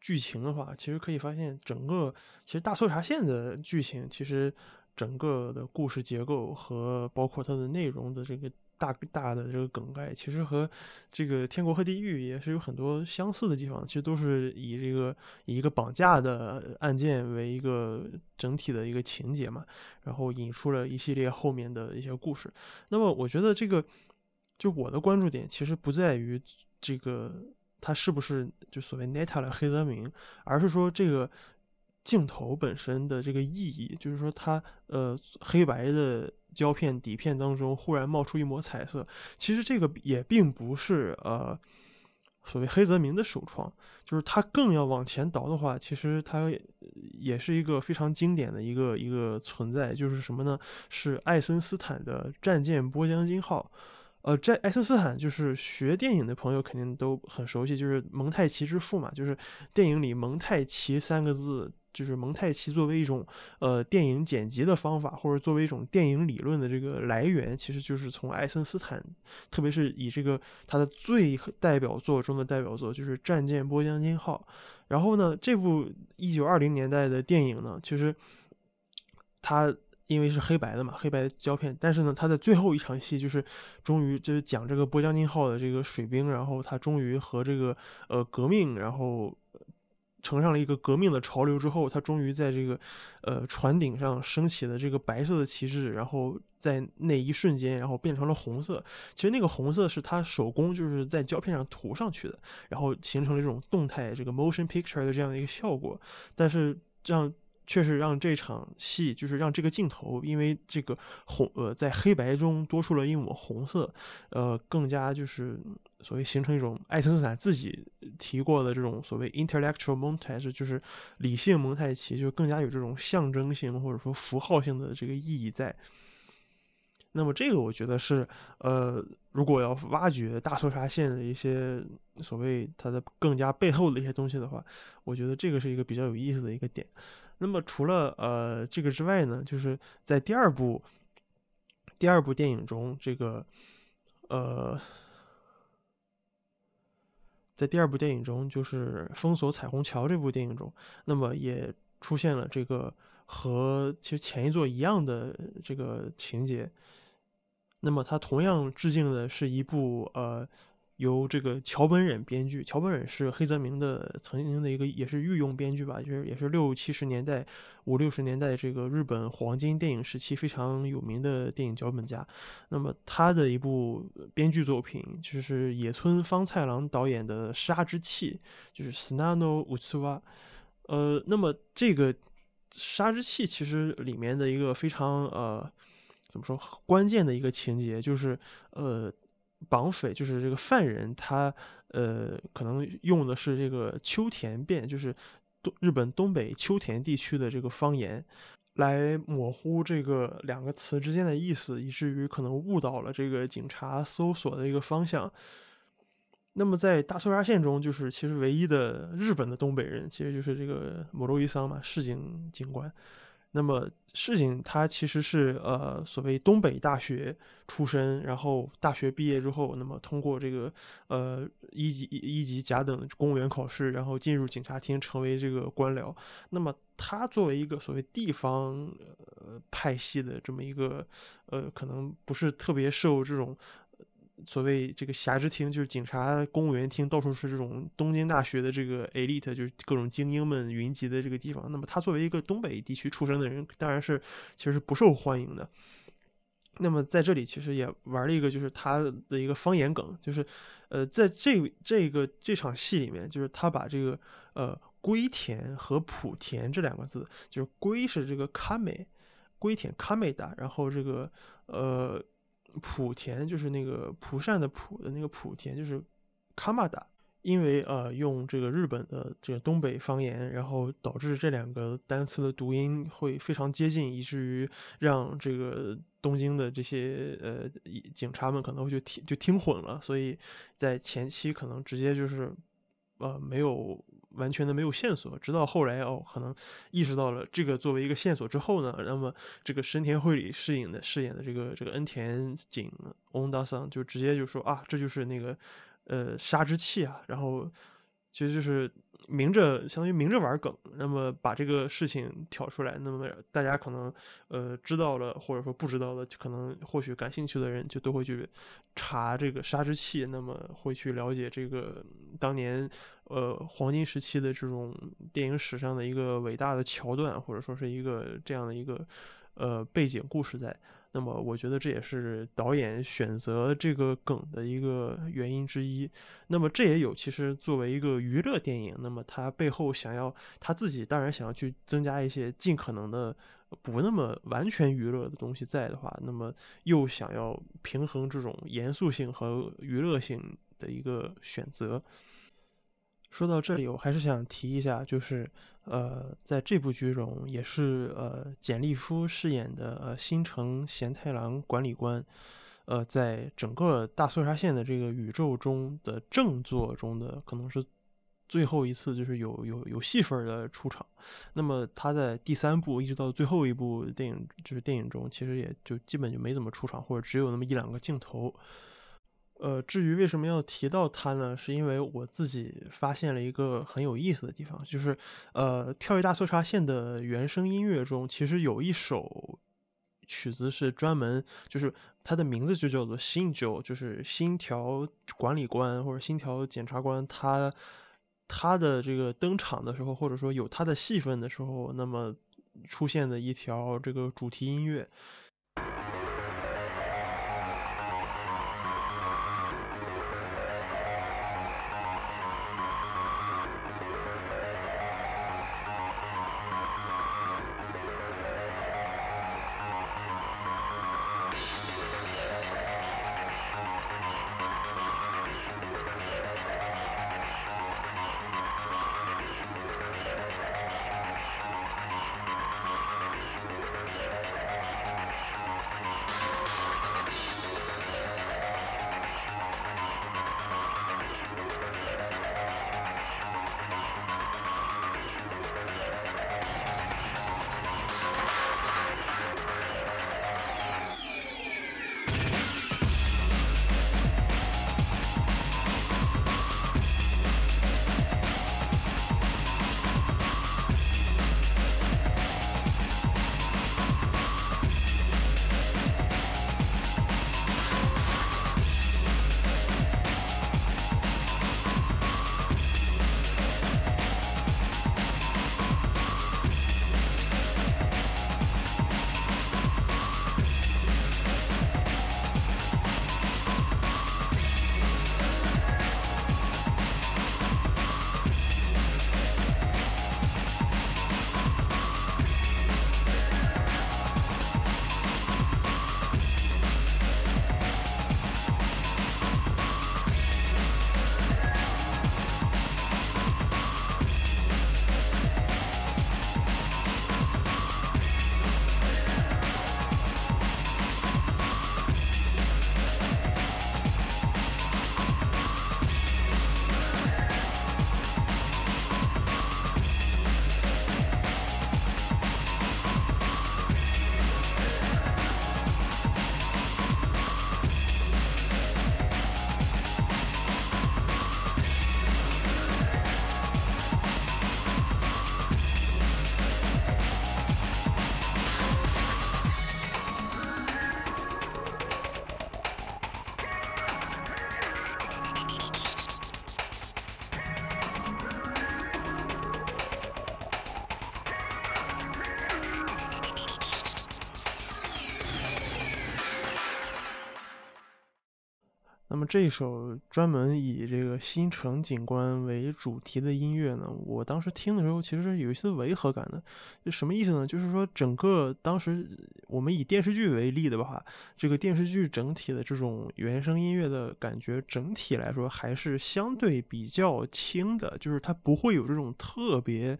[0.00, 2.12] 剧情的话，其实可以发现，整个
[2.44, 4.52] 其实大搜查线的剧情，其实
[4.96, 8.50] 整个的故事结构和包括它的内容的这个。
[8.92, 10.68] 大大的这个梗概，其实和
[11.10, 13.86] 这个《天国和地狱》也是有很多相似的地方。
[13.86, 15.14] 其实都是以这个
[15.46, 18.04] 以一个绑架的案件为一个
[18.36, 19.64] 整体的一个情节嘛，
[20.02, 22.52] 然后引出了一系列后面的一些故事。
[22.88, 23.84] 那么，我觉得这个
[24.58, 26.40] 就我的关注点其实不在于
[26.80, 27.34] 这个
[27.80, 30.10] 他是不是就所谓 Neta 的黑泽明，
[30.44, 31.30] 而是说这个
[32.04, 36.32] 镜头本身的这个意义，就是说它呃黑白的。
[36.54, 39.04] 胶片底片当中忽然冒出一抹彩色，
[39.36, 41.58] 其实这个也并不是呃
[42.44, 43.68] 所谓黑泽明的首创，
[44.04, 46.48] 就是他更要往前倒的话，其实他
[47.18, 50.56] 也是一个非常经典的一个一个存在，就是什么呢？
[50.88, 53.68] 是爱森斯坦的战舰波江金号。
[54.22, 59.36] 呃，在爱森斯坦就是学电影的朋友肯定都很熟悉，就是蒙太奇之父嘛，就是
[59.72, 61.72] 电影里蒙太奇三个字。
[61.94, 63.24] 就是蒙太奇作为一种
[63.60, 69.02] 呃电影剪辑的方法，或者作为一种电影理论的这个来源，其实就是从爱森斯坦，
[69.50, 74.44] 特别是以这个他的最代表作中的代表作就是《战舰波江金号》。
[74.88, 78.14] 然后呢，这部一九二零年代的电影呢，其实
[79.40, 79.74] 它
[80.08, 83.42] 因为是黑白的嘛，黑白胶片，但是呢，它的最后一场戏就是
[83.82, 87.76] 终于就是讲这个波江金号的这个水兵，然后他终于和这个
[88.08, 89.32] 呃革命，然后。
[90.24, 92.80] 乘上了一个革命的潮流之后，他终于在这个，
[93.20, 98.84] 呃，船顶上升起了这个白色的旗帜，然后在那一瞬间，然后变成了红色。
[99.14, 102.36] 其实那个红色是他手工就是在胶片上涂上去的，
[102.70, 106.00] 然后形成了这种动态这个 motion picture 的这样的一个效果。
[106.34, 107.32] 但是这样。
[107.66, 110.96] 确实让这场戏，就是让这个镜头，因为这个
[111.26, 113.92] 红呃，在黑白中多出了一抹红色，
[114.30, 115.58] 呃，更加就是
[116.00, 117.86] 所谓形成一种爱森斯坦自己
[118.18, 120.80] 提过的这种所谓 intellectual montage，就是
[121.18, 125.74] 理性蒙太奇，就更加有这种象征性或者说符号性的这个意义在。
[127.16, 128.26] 那么这个我觉得是，
[128.58, 129.00] 呃，
[129.30, 131.80] 如果要挖掘大搜查线的一些
[132.20, 134.64] 所谓它的更加背后的一些东西的话，
[135.04, 136.84] 我觉得这个是一个比较有意思的一个点。
[137.38, 140.82] 那么除了呃这个之外呢，就是在第二部
[141.98, 143.44] 第二部电影中，这个
[144.28, 144.80] 呃，
[147.54, 150.72] 在第二部电影中，就是《封锁彩虹桥》这部电影中，
[151.04, 152.92] 那么也出现了这个
[153.26, 156.70] 和其实前一座一样的这个情节。
[157.80, 160.48] 那么它同样致敬的是一部呃，
[160.96, 167.44] 由这个桥本忍编剧，桥本忍是黑泽明的曾经的一个也是御用编剧吧，就是也是六七十年代
[167.84, 172.26] 五六十年代这个日本黄金电影时期非常有名的电影脚本家。
[172.68, 178.40] 那么他的一部编剧作品就是野村芳太郎导演的《杀之气》，
[178.76, 180.18] 就是《Snano Utsuwa》。
[180.84, 182.14] 呃，那么这个
[182.70, 185.70] 《杀之气》其实里面的一个非常呃。
[186.26, 186.58] 怎么说？
[186.84, 188.36] 关键的一个情节就是，
[188.70, 189.12] 呃，
[189.68, 191.52] 绑匪就是这个犯人，他
[191.88, 195.14] 呃可能用的是这个秋田变，就是
[195.62, 198.24] 东日本东北秋田地区的这个方言，
[198.74, 205.32] 来模糊这个两个词之间的意思，以至于可能误导了这个警察搜索的一个方向。
[206.54, 212.92] 那么在大搜查线中，就是其实唯一的日本的东北人，其实就是这个摩洛伊桑嘛，市警警官。
[213.56, 217.36] 那么事情他其实是呃所谓东北大学
[217.68, 220.72] 出身，然后大学毕业之后，那么通过这个
[221.06, 226.14] 呃一级一级甲等公务员考试，然后进入警察厅成为这个官僚。
[226.50, 228.92] 那么他作为一个所谓地方
[229.36, 231.06] 呃派系的这么一个
[231.46, 233.56] 呃，可能不是特别受这种。
[234.44, 241.70] 所谓这个辖之厅，就是警察公务员厅，到处是这种东京大学的这个 elite，就是各种精英们云集的这个地方。
[241.70, 244.20] 那么他作为一个东北地区出生的人，当然是
[244.56, 245.68] 其实是不受欢迎的。
[246.78, 250.44] 那么在这里其实也玩了一个，就是他的一个方言梗，就是
[250.88, 254.18] 呃，在这这个这场戏里面，就是他把这个
[254.54, 259.06] 呃龟田和莆田这两个字，就是龟是这个卡美，
[259.60, 261.30] 龟田卡美达，然后这个
[261.66, 262.20] 呃。
[262.80, 266.02] 莆田就是那个蒲扇的蒲的那个莆田，就是
[266.56, 267.06] 卡马达，
[267.42, 274.68] 因为呃用这个日本的这个东北方言，然后导致这两个单词的读音会非常接近，以至于
[274.98, 277.68] 让这个东京的这些呃
[278.14, 280.38] 警察们可能会就听就听混了，所以
[280.76, 282.52] 在前期可能直接就是
[283.18, 284.04] 呃没有。
[284.36, 286.54] 完全的没有线索，直到后来哦，可能
[286.90, 292.90] 意识到了这个作为一个线索之后呢，那么这个深田惠里饰演的饰演的这个这个恩田景
[293.32, 295.56] 翁大桑就直接就说啊，这就是那个
[296.04, 297.70] 呃杀之气啊，然后
[298.32, 298.90] 其实就是
[299.28, 304.12] 明着相当于明着玩梗，那么把这个事情挑出来，那么大家可能
[304.48, 308.48] 呃知道了或者说不知道的，可能或许感兴趣的人就都会去
[308.96, 312.04] 查这个杀之气，那么会去了解这个
[312.38, 312.90] 当年。
[313.24, 314.94] 呃，黄金时期的这种
[315.32, 319.06] 电影史上的一个伟大的桥段，或者说是一个这样的一个
[319.54, 320.76] 呃背景故事在。
[321.16, 326.10] 那么，我觉得这也是导演选择这个梗的一个原因之一。
[326.48, 333.34] 那么，这也有其实作为一个娱乐电影，那么他背后想要他自己当然想要去增加一些尽可能的
[333.80, 336.52] 不那么完全娱乐的东西在的话，那么
[336.82, 342.02] 又想要平衡这种严肃性和娱乐性的一个选择。
[343.34, 345.50] 说到这里，我还是想提一下，就是，
[345.86, 352.24] 呃，在这部剧中，也是呃，简立夫饰演的呃新城贤太郎管理官，
[352.84, 357.84] 呃，在整个大搜查线的这个宇宙中的正作中的，可能是
[358.48, 361.04] 最后一次，就是有有有戏份的出场。
[361.54, 368.54] 那么他在第三部一直到最后一部电影，就是电影中，其实也就基本就没怎么出场，或者只有那么一两个镜头。
[369.64, 371.56] 呃，至于为什么要提到他呢？
[371.56, 375.16] 是因为我自己发现了一个很有意思的地方，就是，
[375.54, 379.58] 呃，《跳跃大搜查线》的原声音乐中，其实有一首
[380.26, 381.90] 曲子是专门，就是
[382.22, 385.08] 它的名字就叫做“新九”，就是新条
[385.38, 387.72] 管理官或者新条检察官，他
[388.46, 392.36] 他的这个登场的时候，或者说有他的戏份的时候，那么
[392.86, 395.08] 出现的一条这个主题音乐。
[549.44, 556.62] 这首专门以这个新城景观为主题的音乐呢，我当时听的时候其实有一些违和感的。
[557.04, 557.66] 就什么意思呢？
[557.66, 559.28] 就是说整个当时
[559.68, 561.24] 我们以电视剧为例的话，
[561.56, 570.18] 这个电视剧整体的这种原声音乐的感觉，整体来说还是相对比较轻的，就是它不会有这种特别。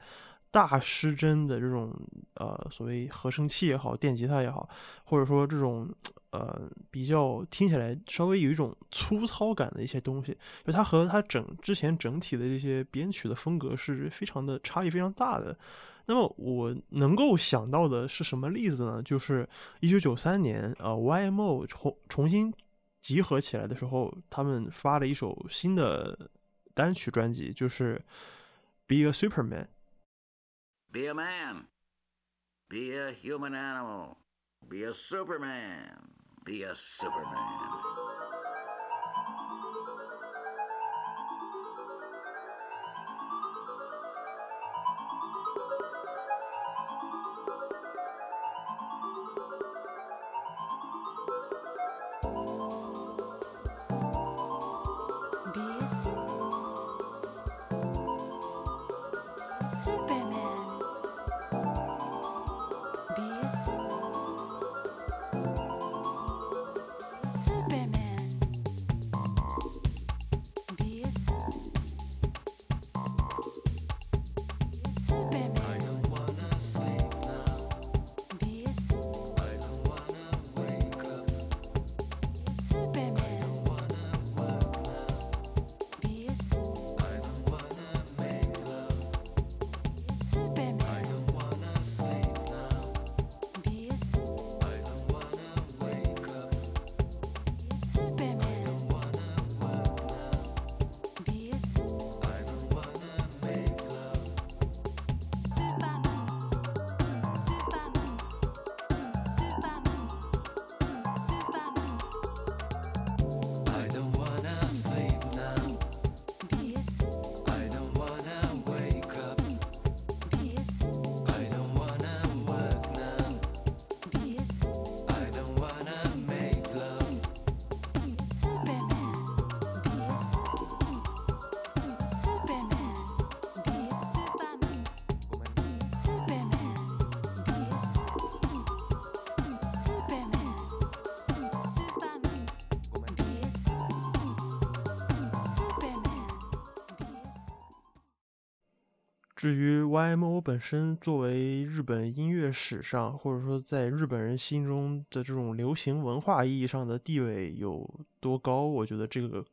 [0.55, 1.93] 大失真的这种
[2.35, 4.69] 呃所谓合成器也好，电吉他也好，
[5.03, 5.93] 或者说这种
[6.31, 15.59] 呃比较听起来稍微有一种粗糙感的一些东西，就它和它整之前整体的这些编曲的风格是非常的差异非常大的。
[16.07, 19.03] 那么我能够想到的是什么例子呢？
[19.03, 19.49] 就是
[19.81, 22.55] 一九九三年呃 YMO 重重新
[23.01, 26.31] 集合起来的时候，他们发了一首新的
[26.75, 28.01] 单曲专辑，就是
[28.87, 29.67] Be a Superman。
[30.95, 31.65] Be a man.
[32.71, 34.17] Be a human animal.
[34.69, 35.91] Be a superman.
[36.45, 38.44] Be a superman.
[149.45, 157.87] 至于 YMO 本身作为日本音乐史上，或者说在日本人心中的这种流行文化意义上的地位有
[158.21, 159.45] 多高，我觉得这个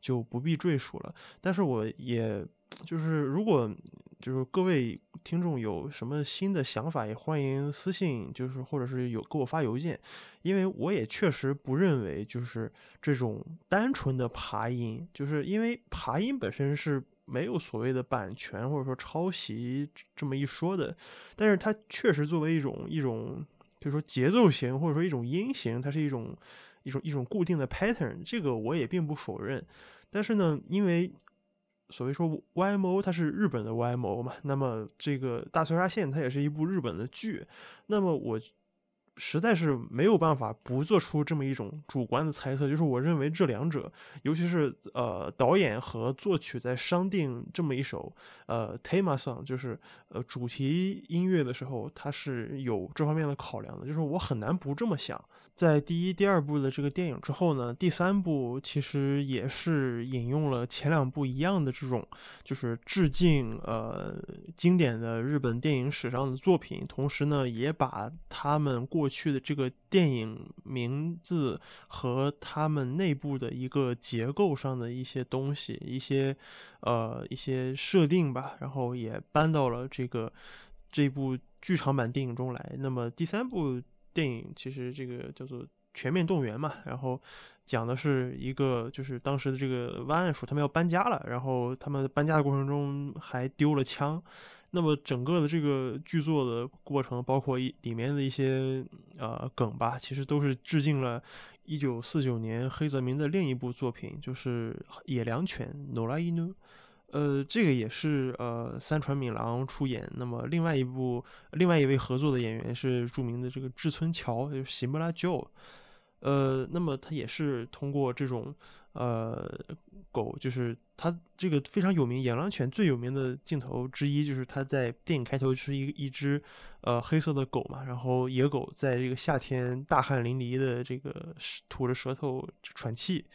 [0.00, 1.14] 就不必赘述了。
[1.40, 2.44] 但是我也
[2.84, 3.72] 就是如果
[4.20, 9.96] 就是各位听众有什么新的想法，也欢迎私信，就是或者是有给我发邮件，
[10.42, 12.68] 因为我也确实不认为就是
[13.00, 17.00] 这种单纯的爬音，就是因为爬音本身是。
[17.26, 20.96] 没有所谓的版权或者说抄袭这么一说的，
[21.34, 23.44] 但是它确实作为一种一种，
[23.78, 26.34] 就是说节奏型或者说一种音型，它是一种
[26.84, 29.62] 一种一种固定的 pattern，这个我也并不否认。
[30.08, 31.12] 但是呢，因为
[31.90, 37.46] 所谓说 YMO 它是日本的 YMO 嘛，那么这个大搜杀线它也是一部日本的剧，
[37.86, 38.40] 那么我。
[39.16, 43.90] 实在是没有办法不做出这么一种主观的猜测，就是我认为这两者，
[44.22, 48.14] 尤其是呃导演和作曲在商定这么一首
[48.46, 49.78] 呃 theme song，就是
[50.08, 55.22] 呃主题音乐的时候，他是有这方面的考量的，就是我很难不这么想。
[55.54, 62.06] 在第一、第二部的这个电影之后呢，第三部其实也是引用了前两部一样的这种，
[62.44, 64.14] 就是致敬呃
[64.54, 76.36] 经典的日本电影史上的作品，同时呢也把他们过过去的这个电影名字和他们内部的一个结构上的一些东西、一些
[76.80, 80.32] 呃一些设定吧，然后也搬到了这个
[80.90, 82.72] 这部剧场版电影中来。
[82.78, 83.80] 那么第三部。
[84.16, 85.62] 电影其实这个叫做
[85.92, 87.20] 全面动员嘛，然后
[87.66, 94.22] 讲的是一个就是当时的这个湾岸署他们要搬家了，然后他们搬家的过程中还丢了枪，
[94.76, 98.84] 那么整个的这个剧作的过程，包括一里面的一些
[99.16, 101.22] 呃梗吧，其实都是致敬了
[101.64, 104.76] 一九四九年黑泽明的另一部作品，就是
[105.06, 106.52] 《野良犬》诺拉伊努。
[107.12, 110.06] 呃，这个也是呃三船敏郎出演。
[110.16, 115.50] 那么另外一部，另外一位合作的演员是著名的这个志村桥，就是喜木拉久。
[116.20, 118.54] 呃，那么他也是通过这种
[118.98, 119.46] 呃，
[120.10, 126.42] 狗就是它这个非常有名，野狼犬最有名的镜头之一，就是它在电影开头是一一只
[126.80, 131.36] 呃黑色的狗嘛，然后野狗在这个夏天大汗淋漓的这个
[131.68, 133.26] 吐着舌头喘气，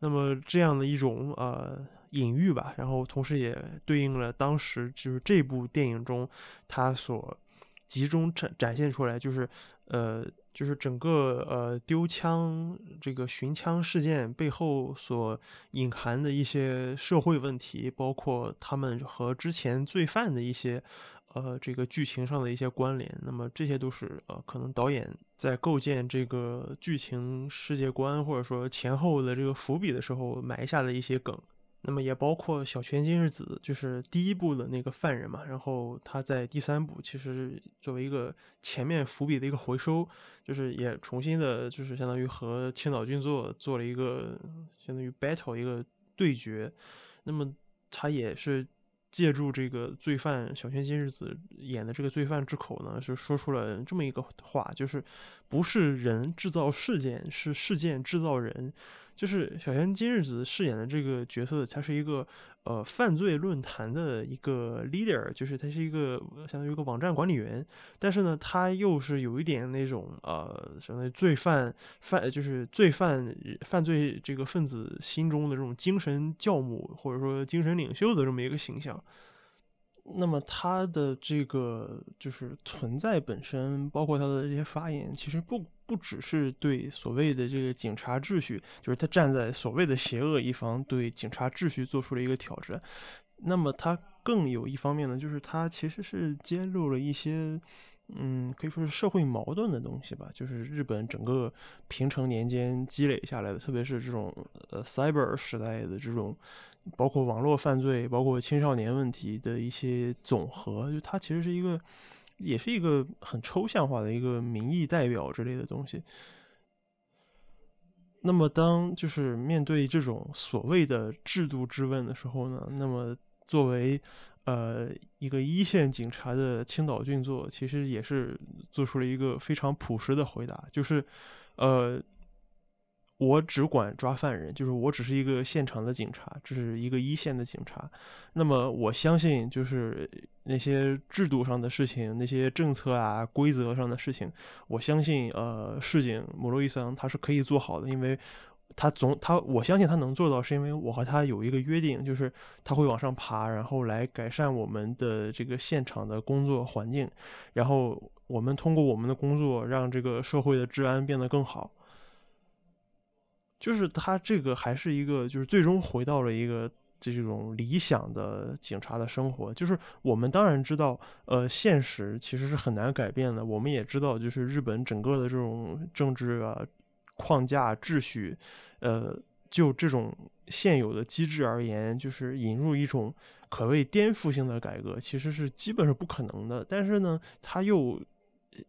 [0.00, 6.28] 那么这样的一种呃隐喻吧，然后同时也对应了当时就是这部电影中
[6.66, 7.38] 它所
[7.86, 9.48] 集中展展现出来，就是
[9.84, 10.26] 呃。
[10.56, 15.38] 就是整个呃丢枪这个寻枪事件背后所
[15.72, 20.82] 隐含的一些社会问题，包括他们和之前罪犯的一些
[21.34, 31.38] 呃这个剧情上的一些关联，那么这些都是呃可能导演在构建这个剧情世界观或者说前后的这个伏笔的时候埋下的一些梗。
[31.88, 35.44] 那么也包括小泉今日子，就是第一部的那个犯人嘛。
[35.44, 40.06] 然后他在第三部其实作为一个前面伏笔的一个回收，
[40.44, 44.36] 就是也重新的，就是相当于和青岛俊作做了一个
[44.76, 45.84] 相当于 battle 一个
[46.16, 46.72] 对决。
[47.22, 47.54] 那么
[47.88, 48.66] 他也是
[49.12, 55.00] 借助这个罪犯小泉今日子演的这个罪犯之口呢，是说出了这么一个话，就是
[55.46, 58.72] 不是人制造事件，是事件制造人。
[59.16, 62.24] 就是小泉今日子饰演的这个角色，他是一个
[62.64, 67.64] 呃犯罪论坛的一个 leader，就是他是一个相当于一个网站管理员，
[67.98, 79.02] 但是呢，他又是有一点那种呃相当于罪犯犯就是罪犯犯罪这个分子心中的这种精神教母或者说精神领袖的这么一个形象。
[80.14, 92.80] 那么他的这个就是存在本身，包括他的这些发言，其实不不只是对所谓的这个警察秩序，就是他站在所谓的邪恶一方，对警察秩序做出了一个挑战。
[93.38, 97.60] 那么他更有一方面呢，就是他其实是揭露了一些，
[98.14, 101.52] 嗯，可以说是社会矛盾的东西吧，就是日本整个
[101.88, 104.32] 平成年间积累下来的，特别是这种
[104.70, 106.36] 呃 cyber 时代的这种。
[106.96, 111.80] 包括网络犯罪，包括青少年问题的一些总和，就它其实是一个，
[112.36, 116.02] 也是一个很抽象化的一个民意代表之类的东西。
[118.20, 124.00] 那么，当就是面对这种所谓的制度质问的时候呢，那么作为
[124.44, 124.88] 呃
[125.18, 128.38] 一个一线警察的青岛俊作，其实也是
[128.70, 131.04] 做出了一个非常朴实的回答，就是
[131.56, 132.02] 呃。
[133.18, 137.90] 我只管抓犯人，就是我只是一个现场的警察，这是一个一线的警察。
[138.34, 140.08] 那么我相信，就是
[140.42, 144.30] 那些制度上的事情，那些政策啊、规则上的事情，
[144.68, 148.18] 我相信，呃，市警姆洛伊桑他是可以做好的，因为
[148.74, 152.30] 他总他我相信他能做到，是因为我和他有一个约定，就是
[152.62, 157.10] 他会往上爬，然后来改善我们的这个现场的工作环境，
[157.54, 161.70] 然后我们通过我们的工作让这个社会的治安变得更好。
[163.58, 166.70] 就是他这个还是一个，就是最终回到了一个
[167.00, 169.52] 这种理想的警察的生活。
[169.54, 173.42] 就是我们当然知道，呃，现实其实是很难改变的。
[173.42, 176.64] 我们也知道，就是日本整个的这种政治啊
[177.16, 178.36] 框架秩序，
[178.80, 179.18] 呃，
[179.50, 180.14] 就这种
[180.48, 183.12] 现有的机制而言，就是引入一种
[183.48, 186.62] 可谓颠覆性的改革，其实是基本是不可能的。
[186.68, 187.98] 但是呢，他又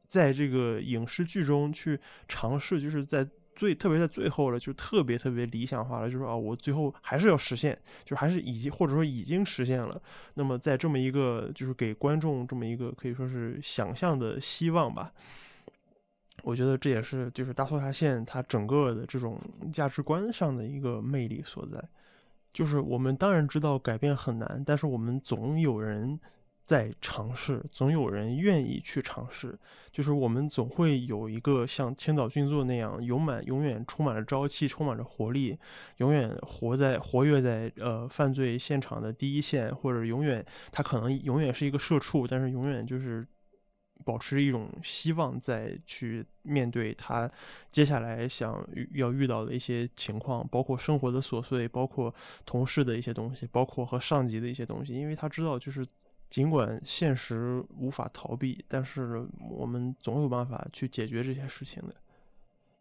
[0.08, 2.00] 在这个影视剧中去
[2.30, 3.28] 尝试，就是在。
[3.58, 7.76] 最特别在最后了，就特别特别理想化了，就是啊，我最后还是要实现，
[8.06, 10.00] 就还是已经或者说已经实现了。
[10.36, 15.12] 那么在这么一个就是给观众这么一个可以说是想象的希望吧，
[16.44, 19.42] 我觉得这也是就是大搜查线它整个的这种
[19.74, 21.84] 价值观上的一个魅力所在。
[22.54, 26.20] 就是我们当然知道改变很难，但是我们总有人。
[26.68, 29.58] 在尝试，总有人愿意去尝试。
[29.90, 35.58] 就是我们总会有一个像千岛俊作那样，永满永远充满了朝气，充满着活力，
[36.00, 43.26] 永远活在活跃在呃犯罪现场的第一线，或者永远他可能永远是一个社畜，但是永远就是
[44.04, 47.32] 保持一种希望，在去面对他
[47.72, 48.62] 接下来想
[48.94, 52.14] 要遇到的一些情况，包括生活的琐碎，包括
[52.46, 55.88] 同事的一些东西，包括和上级的一些东西，因为他知道就是。
[56.30, 61.96] 尽管现实无法逃避，但是我们总有办法去解决这些事情的。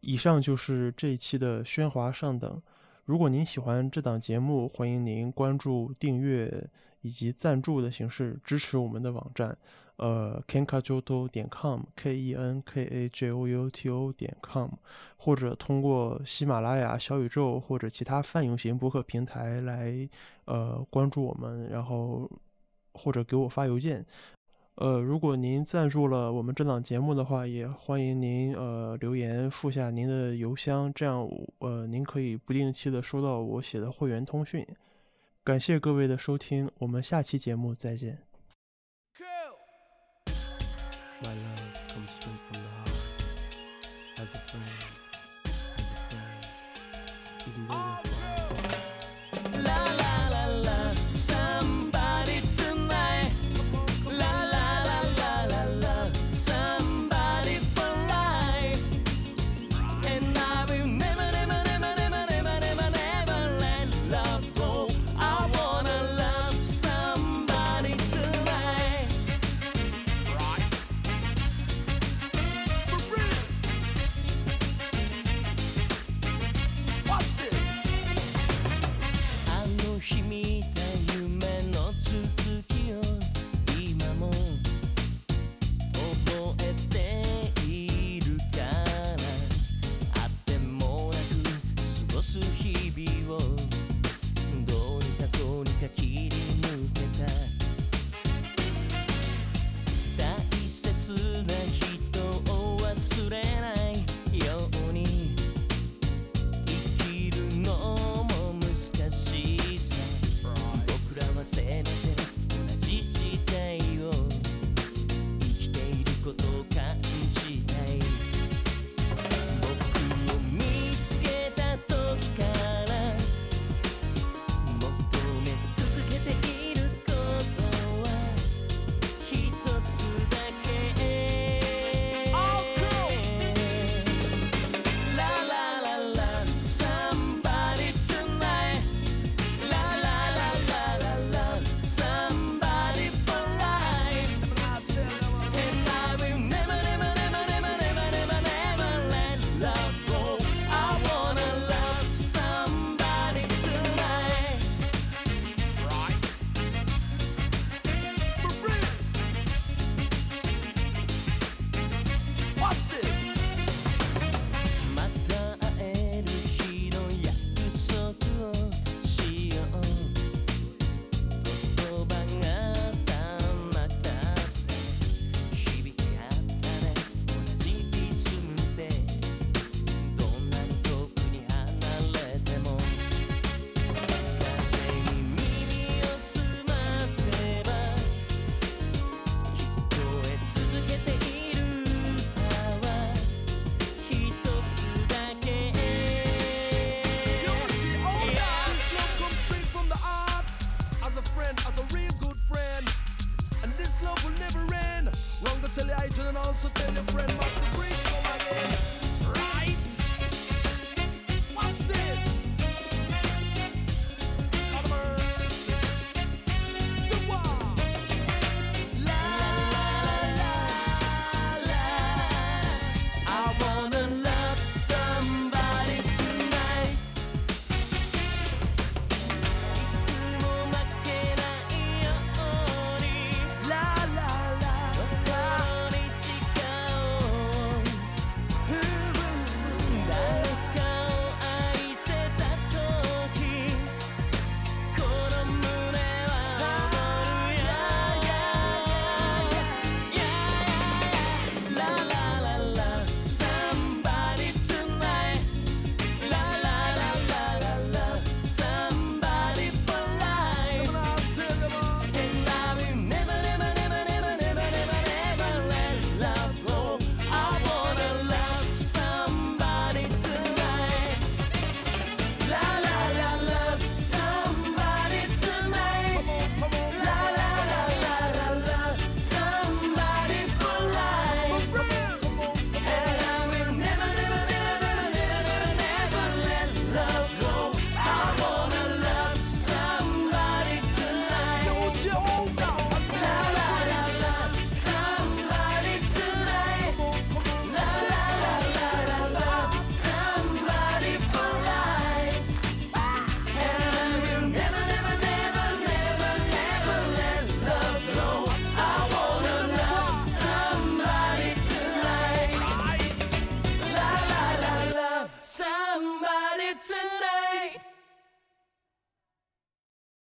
[0.00, 2.60] 以上就是这一期的喧哗上等。
[3.04, 6.68] 如果您喜欢这档节目，欢迎您关注、订阅
[7.02, 9.56] 以及赞助的形式支持我们的网站，
[9.96, 14.70] 呃，kenkajoto 点 com，k e n k a j o u t o 点 com，
[15.16, 20.08] 或者通过喜马拉雅、小宇宙或者其他泛用型博客平台来
[20.46, 22.28] 呃关注我们，然后。
[22.96, 24.04] 或者给我发邮件，
[24.76, 31.28] 呃，如果您赞助了我们这档节目的话，也欢迎您呃留言附下您的邮箱，这样
[31.58, 34.66] 呃您可以不定期的收到我写的会员通讯。
[35.44, 38.25] 感谢各位的收听，我们下期节目再见。